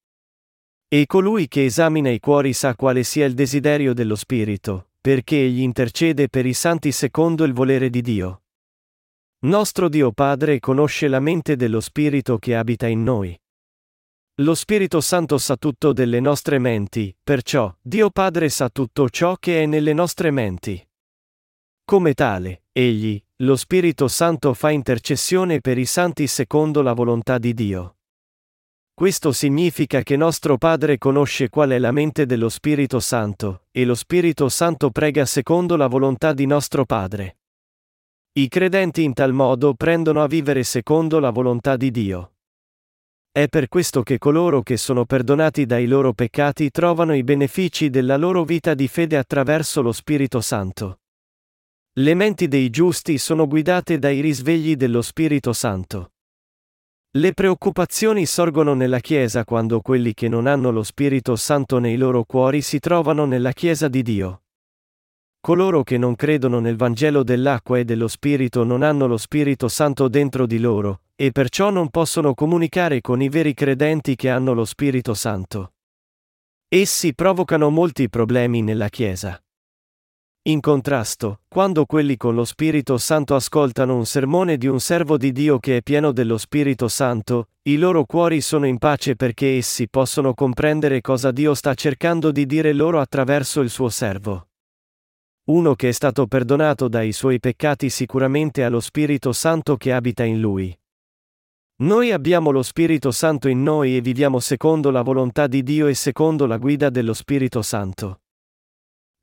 E 0.87 1.05
colui 1.07 1.49
che 1.49 1.65
esamina 1.65 2.09
i 2.09 2.21
cuori 2.21 2.53
sa 2.53 2.73
quale 2.75 3.03
sia 3.03 3.25
il 3.25 3.33
desiderio 3.33 3.93
dello 3.93 4.15
Spirito, 4.15 4.91
perché 5.03 5.35
egli 5.35 5.59
intercede 5.59 6.29
per 6.29 6.45
i 6.45 6.53
santi 6.53 6.93
secondo 6.93 7.43
il 7.43 7.51
volere 7.51 7.89
di 7.89 8.01
Dio. 8.01 8.43
Nostro 9.39 9.89
Dio 9.89 10.13
Padre 10.13 10.61
conosce 10.61 11.09
la 11.09 11.19
mente 11.19 11.57
dello 11.57 11.81
Spirito 11.81 12.37
che 12.37 12.55
abita 12.55 12.87
in 12.87 13.03
noi. 13.03 13.37
Lo 14.35 14.55
Spirito 14.55 15.01
Santo 15.01 15.37
sa 15.39 15.57
tutto 15.57 15.91
delle 15.91 16.21
nostre 16.21 16.57
menti, 16.57 17.13
perciò 17.21 17.75
Dio 17.81 18.11
Padre 18.11 18.47
sa 18.47 18.69
tutto 18.69 19.09
ciò 19.09 19.35
che 19.35 19.63
è 19.63 19.65
nelle 19.65 19.91
nostre 19.91 20.31
menti. 20.31 20.81
Come 21.83 22.13
tale, 22.13 22.63
egli, 22.71 23.21
lo 23.41 23.57
Spirito 23.57 24.07
Santo 24.07 24.53
fa 24.53 24.69
intercessione 24.69 25.59
per 25.59 25.77
i 25.77 25.85
santi 25.85 26.27
secondo 26.27 26.81
la 26.81 26.93
volontà 26.93 27.39
di 27.39 27.53
Dio. 27.53 27.97
Questo 28.95 29.31
significa 29.31 30.03
che 30.03 30.15
nostro 30.15 30.59
Padre 30.59 30.99
conosce 30.99 31.49
qual 31.49 31.71
è 31.71 31.79
la 31.79 31.91
mente 31.91 32.27
dello 32.27 32.47
Spirito 32.47 32.99
Santo, 32.99 33.65
e 33.71 33.85
lo 33.85 33.95
Spirito 33.95 34.49
Santo 34.49 34.91
prega 34.91 35.25
secondo 35.25 35.75
la 35.75 35.87
volontà 35.87 36.31
di 36.31 36.45
nostro 36.45 36.85
Padre. 36.85 37.37
I 38.33 38.47
credenti 38.47 39.01
in 39.01 39.13
tal 39.13 39.33
modo 39.33 39.73
prendono 39.73 40.21
a 40.21 40.27
vivere 40.27 40.63
secondo 40.63 41.19
la 41.19 41.31
volontà 41.31 41.75
di 41.75 41.89
Dio. 41.89 42.33
È 43.31 43.47
per 43.47 43.67
questo 43.67 44.03
che 44.03 44.19
coloro 44.19 44.61
che 44.61 44.77
sono 44.77 45.05
perdonati 45.05 45.65
dai 45.65 45.87
loro 45.87 46.13
peccati 46.13 46.69
trovano 46.69 47.15
i 47.15 47.23
benefici 47.23 47.89
della 47.89 48.15
loro 48.15 48.43
vita 48.43 48.75
di 48.75 48.87
fede 48.87 49.17
attraverso 49.17 49.81
lo 49.81 49.91
Spirito 49.91 50.39
Santo. 50.39 50.99
Le 51.93 52.13
menti 52.13 52.47
dei 52.47 52.69
giusti 52.69 53.17
sono 53.17 53.47
guidate 53.47 53.97
dai 53.97 54.19
risvegli 54.19 54.75
dello 54.75 55.01
Spirito 55.01 55.51
Santo. 55.51 56.12
Le 57.15 57.31
preoccupazioni 57.35 58.25
sorgono 58.25 58.73
nella 58.73 58.97
Chiesa 58.97 59.45
quando 59.45 59.81
quelli 59.81 60.15
che 60.15 60.27
non 60.27 60.47
hanno 60.47 60.71
lo 60.71 60.81
Spirito 60.81 61.35
Santo 61.35 61.77
nei 61.77 61.95
loro 61.95 62.23
cuori 62.23 62.63
si 62.63 62.79
trovano 62.79 63.25
nella 63.25 63.51
Chiesa 63.51 63.87
di 63.87 64.01
Dio. 64.01 64.41
Coloro 65.39 65.83
che 65.83 65.99
non 65.99 66.15
credono 66.15 66.59
nel 66.59 66.75
Vangelo 66.75 67.21
dell'acqua 67.21 67.77
e 67.77 67.85
dello 67.85 68.07
Spirito 68.07 68.63
non 68.63 68.81
hanno 68.81 69.05
lo 69.05 69.17
Spirito 69.17 69.67
Santo 69.67 70.07
dentro 70.07 70.47
di 70.47 70.57
loro, 70.57 71.01
e 71.13 71.31
perciò 71.31 71.69
non 71.69 71.89
possono 71.89 72.33
comunicare 72.33 72.99
con 73.01 73.21
i 73.21 73.29
veri 73.29 73.53
credenti 73.53 74.15
che 74.15 74.31
hanno 74.31 74.53
lo 74.53 74.65
Spirito 74.65 75.13
Santo. 75.13 75.73
Essi 76.67 77.13
provocano 77.13 77.69
molti 77.69 78.09
problemi 78.09 78.63
nella 78.63 78.89
Chiesa. 78.89 79.39
In 80.45 80.59
contrasto, 80.59 81.39
quando 81.47 81.85
quelli 81.85 82.17
con 82.17 82.35
lo 82.35 82.43
Spirito 82.43 82.97
Santo 82.97 83.33
ascoltano 83.33 83.95
un 83.95 84.05
sermone 84.05 84.57
di 84.57 84.67
un 84.67 84.81
servo 84.81 85.15
di 85.15 85.31
Dio 85.31 85.57
che 85.57 85.77
è 85.77 85.81
pieno 85.81 86.11
dello 86.11 86.37
Spirito 86.37 86.89
Santo, 86.89 87.47
i 87.61 87.77
loro 87.77 88.03
cuori 88.03 88.41
sono 88.41 88.67
in 88.67 88.77
pace 88.77 89.15
perché 89.15 89.55
essi 89.55 89.87
possono 89.87 90.33
comprendere 90.33 90.99
cosa 90.99 91.31
Dio 91.31 91.53
sta 91.53 91.73
cercando 91.75 92.33
di 92.33 92.45
dire 92.45 92.73
loro 92.73 92.99
attraverso 92.99 93.61
il 93.61 93.69
suo 93.69 93.87
servo. 93.87 94.49
Uno 95.45 95.75
che 95.75 95.87
è 95.87 95.91
stato 95.93 96.27
perdonato 96.27 96.89
dai 96.89 97.13
suoi 97.13 97.39
peccati 97.39 97.89
sicuramente 97.89 98.65
ha 98.65 98.69
lo 98.69 98.81
Spirito 98.81 99.31
Santo 99.31 99.77
che 99.77 99.93
abita 99.93 100.25
in 100.25 100.41
lui. 100.41 100.77
Noi 101.83 102.11
abbiamo 102.11 102.51
lo 102.51 102.63
Spirito 102.63 103.11
Santo 103.11 103.47
in 103.47 103.63
noi 103.63 103.95
e 103.95 104.01
viviamo 104.01 104.41
secondo 104.41 104.91
la 104.91 105.03
volontà 105.03 105.47
di 105.47 105.63
Dio 105.63 105.87
e 105.87 105.93
secondo 105.93 106.45
la 106.47 106.57
guida 106.57 106.89
dello 106.89 107.13
Spirito 107.13 107.61
Santo. 107.61 108.22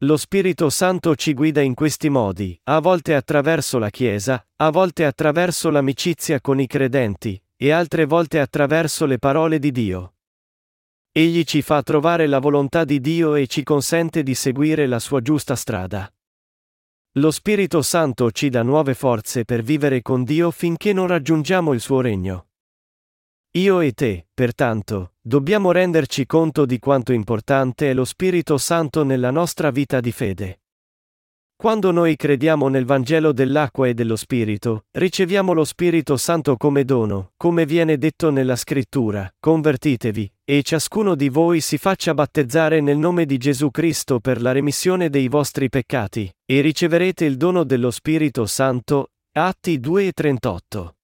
Lo 0.04 0.16
Spirito 0.16 0.70
Santo 0.70 1.14
ci 1.14 1.34
guida 1.34 1.60
in 1.60 1.74
questi 1.74 2.08
modi, 2.08 2.58
a 2.64 2.80
volte 2.80 3.14
attraverso 3.14 3.78
la 3.78 3.90
Chiesa, 3.90 4.42
a 4.56 4.70
volte 4.70 5.04
attraverso 5.04 5.68
l'amicizia 5.68 6.40
con 6.40 6.58
i 6.58 6.66
credenti, 6.66 7.38
e 7.54 7.70
altre 7.70 8.06
volte 8.06 8.40
attraverso 8.40 9.04
le 9.04 9.18
parole 9.18 9.58
di 9.58 9.70
Dio. 9.70 10.14
Egli 11.12 11.44
ci 11.44 11.60
fa 11.60 11.82
trovare 11.82 12.26
la 12.28 12.38
volontà 12.38 12.84
di 12.84 12.98
Dio 12.98 13.34
e 13.34 13.46
ci 13.46 13.62
consente 13.62 14.22
di 14.22 14.34
seguire 14.34 14.86
la 14.86 15.00
sua 15.00 15.20
giusta 15.20 15.54
strada. 15.54 16.10
Lo 17.18 17.30
Spirito 17.30 17.82
Santo 17.82 18.30
ci 18.30 18.48
dà 18.48 18.62
nuove 18.62 18.94
forze 18.94 19.44
per 19.44 19.60
vivere 19.60 20.00
con 20.00 20.24
Dio 20.24 20.50
finché 20.50 20.94
non 20.94 21.08
raggiungiamo 21.08 21.74
il 21.74 21.80
suo 21.80 22.00
regno. 22.00 22.49
Io 23.54 23.80
e 23.80 23.90
te, 23.90 24.28
pertanto, 24.32 25.14
dobbiamo 25.20 25.72
renderci 25.72 26.24
conto 26.24 26.64
di 26.64 26.78
quanto 26.78 27.12
importante 27.12 27.90
è 27.90 27.94
lo 27.94 28.04
Spirito 28.04 28.58
Santo 28.58 29.02
nella 29.02 29.32
nostra 29.32 29.72
vita 29.72 29.98
di 29.98 30.12
fede. 30.12 30.60
Quando 31.56 31.90
noi 31.90 32.14
crediamo 32.14 32.68
nel 32.68 32.84
Vangelo 32.84 33.32
dell'acqua 33.32 33.88
e 33.88 33.94
dello 33.94 34.14
Spirito, 34.14 34.84
riceviamo 34.92 35.52
lo 35.52 35.64
Spirito 35.64 36.16
Santo 36.16 36.56
come 36.56 36.84
dono, 36.84 37.32
come 37.36 37.66
viene 37.66 37.98
detto 37.98 38.30
nella 38.30 38.54
Scrittura, 38.54 39.28
convertitevi, 39.40 40.32
e 40.44 40.62
ciascuno 40.62 41.16
di 41.16 41.28
voi 41.28 41.60
si 41.60 41.76
faccia 41.76 42.14
battezzare 42.14 42.80
nel 42.80 42.98
nome 42.98 43.26
di 43.26 43.36
Gesù 43.36 43.72
Cristo 43.72 44.20
per 44.20 44.40
la 44.40 44.52
remissione 44.52 45.10
dei 45.10 45.26
vostri 45.26 45.68
peccati, 45.68 46.32
e 46.46 46.60
riceverete 46.60 47.24
il 47.24 47.36
dono 47.36 47.64
dello 47.64 47.90
Spirito 47.90 48.46
Santo. 48.46 49.08
Atti 49.32 49.80
2 49.80 50.06
e 50.06 50.12
38. 50.12 50.94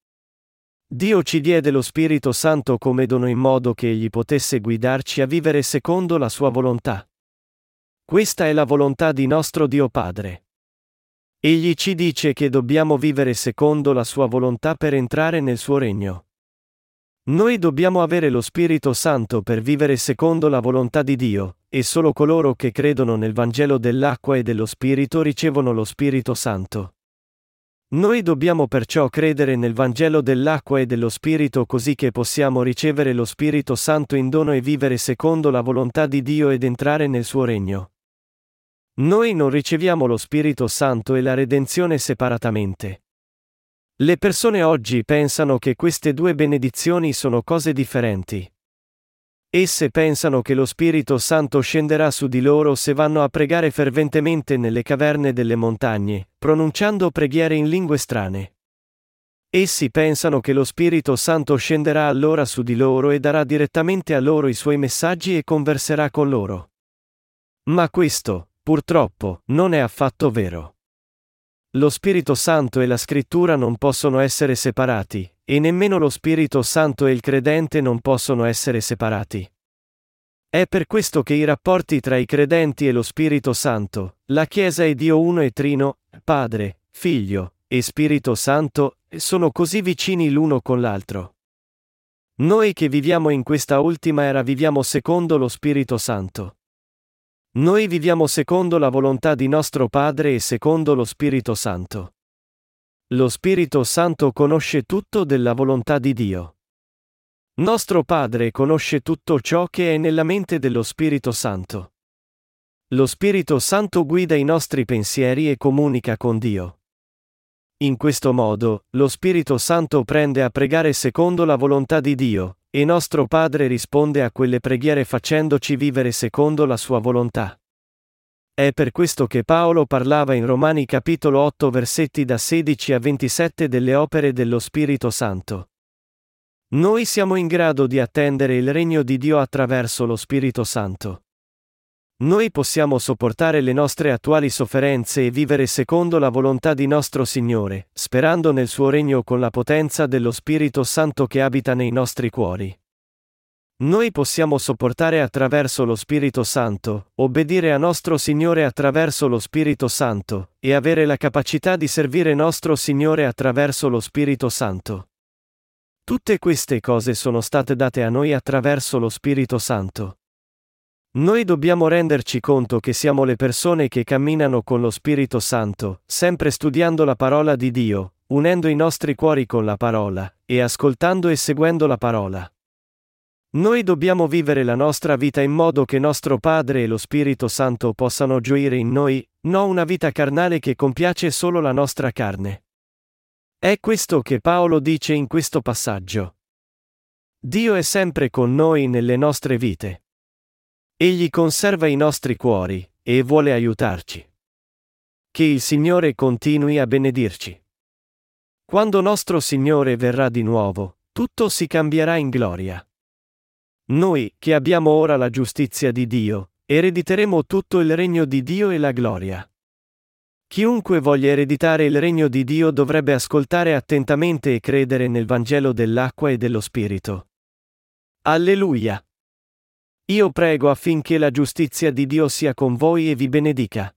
Dio 0.88 1.24
ci 1.24 1.40
diede 1.40 1.72
lo 1.72 1.82
Spirito 1.82 2.30
Santo 2.30 2.78
come 2.78 3.06
dono 3.06 3.28
in 3.28 3.38
modo 3.38 3.74
che 3.74 3.90
egli 3.90 4.08
potesse 4.08 4.60
guidarci 4.60 5.20
a 5.20 5.26
vivere 5.26 5.62
secondo 5.62 6.16
la 6.16 6.28
sua 6.28 6.48
volontà. 6.48 7.04
Questa 8.04 8.46
è 8.46 8.52
la 8.52 8.62
volontà 8.62 9.10
di 9.10 9.26
nostro 9.26 9.66
Dio 9.66 9.88
Padre. 9.88 10.44
Egli 11.40 11.74
ci 11.74 11.96
dice 11.96 12.32
che 12.32 12.48
dobbiamo 12.48 12.98
vivere 12.98 13.34
secondo 13.34 13.92
la 13.92 14.04
sua 14.04 14.26
volontà 14.26 14.76
per 14.76 14.94
entrare 14.94 15.40
nel 15.40 15.58
suo 15.58 15.78
regno. 15.78 16.26
Noi 17.30 17.58
dobbiamo 17.58 18.00
avere 18.00 18.30
lo 18.30 18.40
Spirito 18.40 18.92
Santo 18.92 19.42
per 19.42 19.60
vivere 19.60 19.96
secondo 19.96 20.48
la 20.48 20.60
volontà 20.60 21.02
di 21.02 21.16
Dio, 21.16 21.56
e 21.68 21.82
solo 21.82 22.12
coloro 22.12 22.54
che 22.54 22.70
credono 22.70 23.16
nel 23.16 23.32
Vangelo 23.32 23.78
dell'acqua 23.78 24.36
e 24.36 24.44
dello 24.44 24.66
Spirito 24.66 25.20
ricevono 25.20 25.72
lo 25.72 25.84
Spirito 25.84 26.32
Santo. 26.34 26.95
Noi 27.88 28.22
dobbiamo 28.22 28.66
perciò 28.66 29.08
credere 29.08 29.54
nel 29.54 29.72
Vangelo 29.72 30.20
dell'acqua 30.20 30.80
e 30.80 30.86
dello 30.86 31.08
Spirito 31.08 31.66
così 31.66 31.94
che 31.94 32.10
possiamo 32.10 32.64
ricevere 32.64 33.12
lo 33.12 33.24
Spirito 33.24 33.76
Santo 33.76 34.16
in 34.16 34.28
dono 34.28 34.50
e 34.52 34.60
vivere 34.60 34.96
secondo 34.96 35.50
la 35.50 35.60
volontà 35.60 36.06
di 36.06 36.20
Dio 36.20 36.50
ed 36.50 36.64
entrare 36.64 37.06
nel 37.06 37.22
suo 37.22 37.44
regno. 37.44 37.92
Noi 38.94 39.34
non 39.34 39.50
riceviamo 39.50 40.06
lo 40.06 40.16
Spirito 40.16 40.66
Santo 40.66 41.14
e 41.14 41.20
la 41.20 41.34
redenzione 41.34 41.98
separatamente. 41.98 43.04
Le 43.98 44.16
persone 44.16 44.64
oggi 44.64 45.04
pensano 45.04 45.58
che 45.58 45.76
queste 45.76 46.12
due 46.12 46.34
benedizioni 46.34 47.12
sono 47.12 47.42
cose 47.42 47.72
differenti. 47.72 48.50
Esse 49.48 49.90
pensano 49.90 50.42
che 50.42 50.54
lo 50.54 50.66
Spirito 50.66 51.18
Santo 51.18 51.60
scenderà 51.60 52.10
su 52.10 52.26
di 52.26 52.40
loro 52.40 52.74
se 52.74 52.92
vanno 52.92 53.22
a 53.22 53.28
pregare 53.28 53.70
ferventemente 53.70 54.56
nelle 54.56 54.82
caverne 54.82 55.32
delle 55.32 55.56
montagne, 55.56 56.28
pronunciando 56.36 57.10
preghiere 57.10 57.54
in 57.54 57.68
lingue 57.68 57.96
strane. 57.96 58.54
Essi 59.48 59.90
pensano 59.90 60.40
che 60.40 60.52
lo 60.52 60.64
Spirito 60.64 61.16
Santo 61.16 61.56
scenderà 61.56 62.08
allora 62.08 62.44
su 62.44 62.62
di 62.62 62.74
loro 62.74 63.10
e 63.10 63.20
darà 63.20 63.44
direttamente 63.44 64.14
a 64.14 64.20
loro 64.20 64.48
i 64.48 64.54
suoi 64.54 64.76
messaggi 64.76 65.36
e 65.36 65.44
converserà 65.44 66.10
con 66.10 66.28
loro. 66.28 66.72
Ma 67.70 67.88
questo, 67.88 68.50
purtroppo, 68.62 69.42
non 69.46 69.72
è 69.72 69.78
affatto 69.78 70.30
vero. 70.30 70.75
Lo 71.76 71.90
Spirito 71.90 72.34
Santo 72.34 72.80
e 72.80 72.86
la 72.86 72.96
Scrittura 72.96 73.54
non 73.54 73.76
possono 73.76 74.20
essere 74.20 74.54
separati, 74.54 75.30
e 75.44 75.60
nemmeno 75.60 75.98
lo 75.98 76.08
Spirito 76.08 76.62
Santo 76.62 77.04
e 77.04 77.12
il 77.12 77.20
credente 77.20 77.82
non 77.82 78.00
possono 78.00 78.44
essere 78.44 78.80
separati. 78.80 79.46
È 80.48 80.64
per 80.66 80.86
questo 80.86 81.22
che 81.22 81.34
i 81.34 81.44
rapporti 81.44 82.00
tra 82.00 82.16
i 82.16 82.24
credenti 82.24 82.88
e 82.88 82.92
lo 82.92 83.02
Spirito 83.02 83.52
Santo, 83.52 84.16
la 84.26 84.46
Chiesa 84.46 84.84
e 84.84 84.94
Dio 84.94 85.20
uno 85.20 85.42
e 85.42 85.50
trino, 85.50 85.98
Padre, 86.24 86.78
Figlio 86.90 87.56
e 87.66 87.82
Spirito 87.82 88.34
Santo, 88.34 88.96
sono 89.14 89.50
così 89.50 89.82
vicini 89.82 90.30
l'uno 90.30 90.62
con 90.62 90.80
l'altro. 90.80 91.34
Noi 92.36 92.72
che 92.72 92.88
viviamo 92.88 93.28
in 93.28 93.42
questa 93.42 93.80
ultima 93.80 94.22
era 94.22 94.40
viviamo 94.40 94.82
secondo 94.82 95.36
lo 95.36 95.48
Spirito 95.48 95.98
Santo. 95.98 96.55
Noi 97.56 97.86
viviamo 97.86 98.26
secondo 98.26 98.76
la 98.76 98.90
volontà 98.90 99.34
di 99.34 99.48
nostro 99.48 99.88
Padre 99.88 100.34
e 100.34 100.40
secondo 100.40 100.94
lo 100.94 101.04
Spirito 101.06 101.54
Santo. 101.54 102.16
Lo 103.14 103.30
Spirito 103.30 103.82
Santo 103.82 104.30
conosce 104.32 104.82
tutto 104.82 105.24
della 105.24 105.54
volontà 105.54 105.98
di 105.98 106.12
Dio. 106.12 106.56
Nostro 107.60 108.04
Padre 108.04 108.50
conosce 108.50 109.00
tutto 109.00 109.40
ciò 109.40 109.68
che 109.68 109.94
è 109.94 109.96
nella 109.96 110.22
mente 110.22 110.58
dello 110.58 110.82
Spirito 110.82 111.32
Santo. 111.32 111.94
Lo 112.88 113.06
Spirito 113.06 113.58
Santo 113.58 114.04
guida 114.04 114.34
i 114.34 114.44
nostri 114.44 114.84
pensieri 114.84 115.50
e 115.50 115.56
comunica 115.56 116.18
con 116.18 116.36
Dio. 116.38 116.80
In 117.78 117.96
questo 117.96 118.34
modo, 118.34 118.84
lo 118.90 119.08
Spirito 119.08 119.56
Santo 119.56 120.04
prende 120.04 120.42
a 120.42 120.50
pregare 120.50 120.92
secondo 120.92 121.46
la 121.46 121.56
volontà 121.56 122.00
di 122.00 122.14
Dio, 122.14 122.58
e 122.76 122.84
nostro 122.84 123.26
Padre 123.26 123.68
risponde 123.68 124.22
a 124.22 124.30
quelle 124.30 124.60
preghiere 124.60 125.06
facendoci 125.06 125.76
vivere 125.76 126.12
secondo 126.12 126.66
la 126.66 126.76
sua 126.76 126.98
volontà. 126.98 127.58
È 128.52 128.70
per 128.72 128.92
questo 128.92 129.26
che 129.26 129.44
Paolo 129.44 129.86
parlava 129.86 130.34
in 130.34 130.44
Romani 130.44 130.84
capitolo 130.84 131.40
8 131.40 131.70
versetti 131.70 132.26
da 132.26 132.36
16 132.36 132.92
a 132.92 132.98
27 132.98 133.68
delle 133.68 133.94
opere 133.94 134.34
dello 134.34 134.58
Spirito 134.58 135.08
Santo. 135.08 135.70
Noi 136.74 137.06
siamo 137.06 137.36
in 137.36 137.46
grado 137.46 137.86
di 137.86 137.98
attendere 137.98 138.56
il 138.56 138.70
regno 138.70 139.02
di 139.02 139.16
Dio 139.16 139.38
attraverso 139.38 140.04
lo 140.04 140.16
Spirito 140.16 140.62
Santo. 140.62 141.22
Noi 142.18 142.50
possiamo 142.50 142.98
sopportare 142.98 143.60
le 143.60 143.74
nostre 143.74 144.10
attuali 144.10 144.48
sofferenze 144.48 145.26
e 145.26 145.30
vivere 145.30 145.66
secondo 145.66 146.18
la 146.18 146.30
volontà 146.30 146.72
di 146.72 146.86
nostro 146.86 147.26
Signore, 147.26 147.88
sperando 147.92 148.52
nel 148.52 148.68
suo 148.68 148.88
regno 148.88 149.22
con 149.22 149.38
la 149.38 149.50
potenza 149.50 150.06
dello 150.06 150.30
Spirito 150.30 150.82
Santo 150.82 151.26
che 151.26 151.42
abita 151.42 151.74
nei 151.74 151.90
nostri 151.90 152.30
cuori. 152.30 152.74
Noi 153.82 154.12
possiamo 154.12 154.56
sopportare 154.56 155.20
attraverso 155.20 155.84
lo 155.84 155.94
Spirito 155.94 156.42
Santo, 156.42 157.10
obbedire 157.16 157.72
a 157.72 157.76
nostro 157.76 158.16
Signore 158.16 158.64
attraverso 158.64 159.28
lo 159.28 159.38
Spirito 159.38 159.86
Santo, 159.86 160.52
e 160.58 160.72
avere 160.72 161.04
la 161.04 161.18
capacità 161.18 161.76
di 161.76 161.86
servire 161.86 162.32
nostro 162.32 162.76
Signore 162.76 163.26
attraverso 163.26 163.88
lo 163.88 164.00
Spirito 164.00 164.48
Santo. 164.48 165.08
Tutte 166.02 166.38
queste 166.38 166.80
cose 166.80 167.12
sono 167.12 167.42
state 167.42 167.76
date 167.76 168.02
a 168.02 168.08
noi 168.08 168.32
attraverso 168.32 168.98
lo 168.98 169.10
Spirito 169.10 169.58
Santo. 169.58 170.16
Noi 171.16 171.44
dobbiamo 171.44 171.88
renderci 171.88 172.40
conto 172.40 172.78
che 172.78 172.92
siamo 172.92 173.24
le 173.24 173.36
persone 173.36 173.88
che 173.88 174.04
camminano 174.04 174.62
con 174.62 174.82
lo 174.82 174.90
Spirito 174.90 175.40
Santo, 175.40 176.02
sempre 176.04 176.50
studiando 176.50 177.04
la 177.04 177.16
parola 177.16 177.56
di 177.56 177.70
Dio, 177.70 178.16
unendo 178.26 178.68
i 178.68 178.74
nostri 178.74 179.14
cuori 179.14 179.46
con 179.46 179.64
la 179.64 179.78
parola, 179.78 180.30
e 180.44 180.60
ascoltando 180.60 181.28
e 181.28 181.36
seguendo 181.36 181.86
la 181.86 181.96
parola. 181.96 182.46
Noi 183.52 183.82
dobbiamo 183.82 184.28
vivere 184.28 184.62
la 184.62 184.74
nostra 184.74 185.16
vita 185.16 185.40
in 185.40 185.52
modo 185.52 185.86
che 185.86 185.98
nostro 185.98 186.36
Padre 186.36 186.82
e 186.82 186.86
lo 186.86 186.98
Spirito 186.98 187.48
Santo 187.48 187.94
possano 187.94 188.40
gioire 188.40 188.76
in 188.76 188.92
noi, 188.92 189.26
non 189.46 189.70
una 189.70 189.84
vita 189.84 190.10
carnale 190.10 190.58
che 190.58 190.74
compiace 190.74 191.30
solo 191.30 191.60
la 191.60 191.72
nostra 191.72 192.10
carne. 192.10 192.64
È 193.58 193.80
questo 193.80 194.20
che 194.20 194.42
Paolo 194.42 194.80
dice 194.80 195.14
in 195.14 195.28
questo 195.28 195.62
passaggio. 195.62 196.36
Dio 197.38 197.74
è 197.74 197.80
sempre 197.80 198.28
con 198.28 198.54
noi 198.54 198.86
nelle 198.86 199.16
nostre 199.16 199.56
vite. 199.56 200.02
Egli 200.98 201.28
conserva 201.28 201.88
i 201.88 201.94
nostri 201.94 202.36
cuori, 202.36 202.90
e 203.02 203.22
vuole 203.22 203.52
aiutarci. 203.52 204.26
Che 205.30 205.44
il 205.44 205.60
Signore 205.60 206.14
continui 206.14 206.78
a 206.78 206.86
benedirci. 206.86 207.62
Quando 208.64 209.02
nostro 209.02 209.38
Signore 209.38 209.96
verrà 209.96 210.30
di 210.30 210.42
nuovo, 210.42 211.00
tutto 211.12 211.50
si 211.50 211.66
cambierà 211.66 212.16
in 212.16 212.30
gloria. 212.30 212.82
Noi, 213.88 214.34
che 214.38 214.54
abbiamo 214.54 214.88
ora 214.88 215.18
la 215.18 215.28
giustizia 215.28 215.92
di 215.92 216.06
Dio, 216.06 216.52
erediteremo 216.64 217.44
tutto 217.44 217.80
il 217.80 217.94
regno 217.94 218.24
di 218.24 218.42
Dio 218.42 218.70
e 218.70 218.78
la 218.78 218.92
gloria. 218.92 219.46
Chiunque 220.46 221.00
voglia 221.00 221.28
ereditare 221.28 221.84
il 221.84 222.00
regno 222.00 222.28
di 222.28 222.42
Dio 222.42 222.70
dovrebbe 222.70 223.12
ascoltare 223.12 223.74
attentamente 223.74 224.54
e 224.54 224.60
credere 224.60 225.08
nel 225.08 225.26
Vangelo 225.26 225.74
dell'acqua 225.74 226.30
e 226.30 226.38
dello 226.38 226.62
Spirito. 226.62 227.28
Alleluia! 228.22 228.98
Io 230.08 230.30
prego 230.30 230.70
affinché 230.70 231.18
la 231.18 231.32
giustizia 231.32 231.90
di 231.90 232.06
Dio 232.06 232.28
sia 232.28 232.54
con 232.54 232.76
voi 232.76 233.10
e 233.10 233.16
vi 233.16 233.28
benedica. 233.28 233.95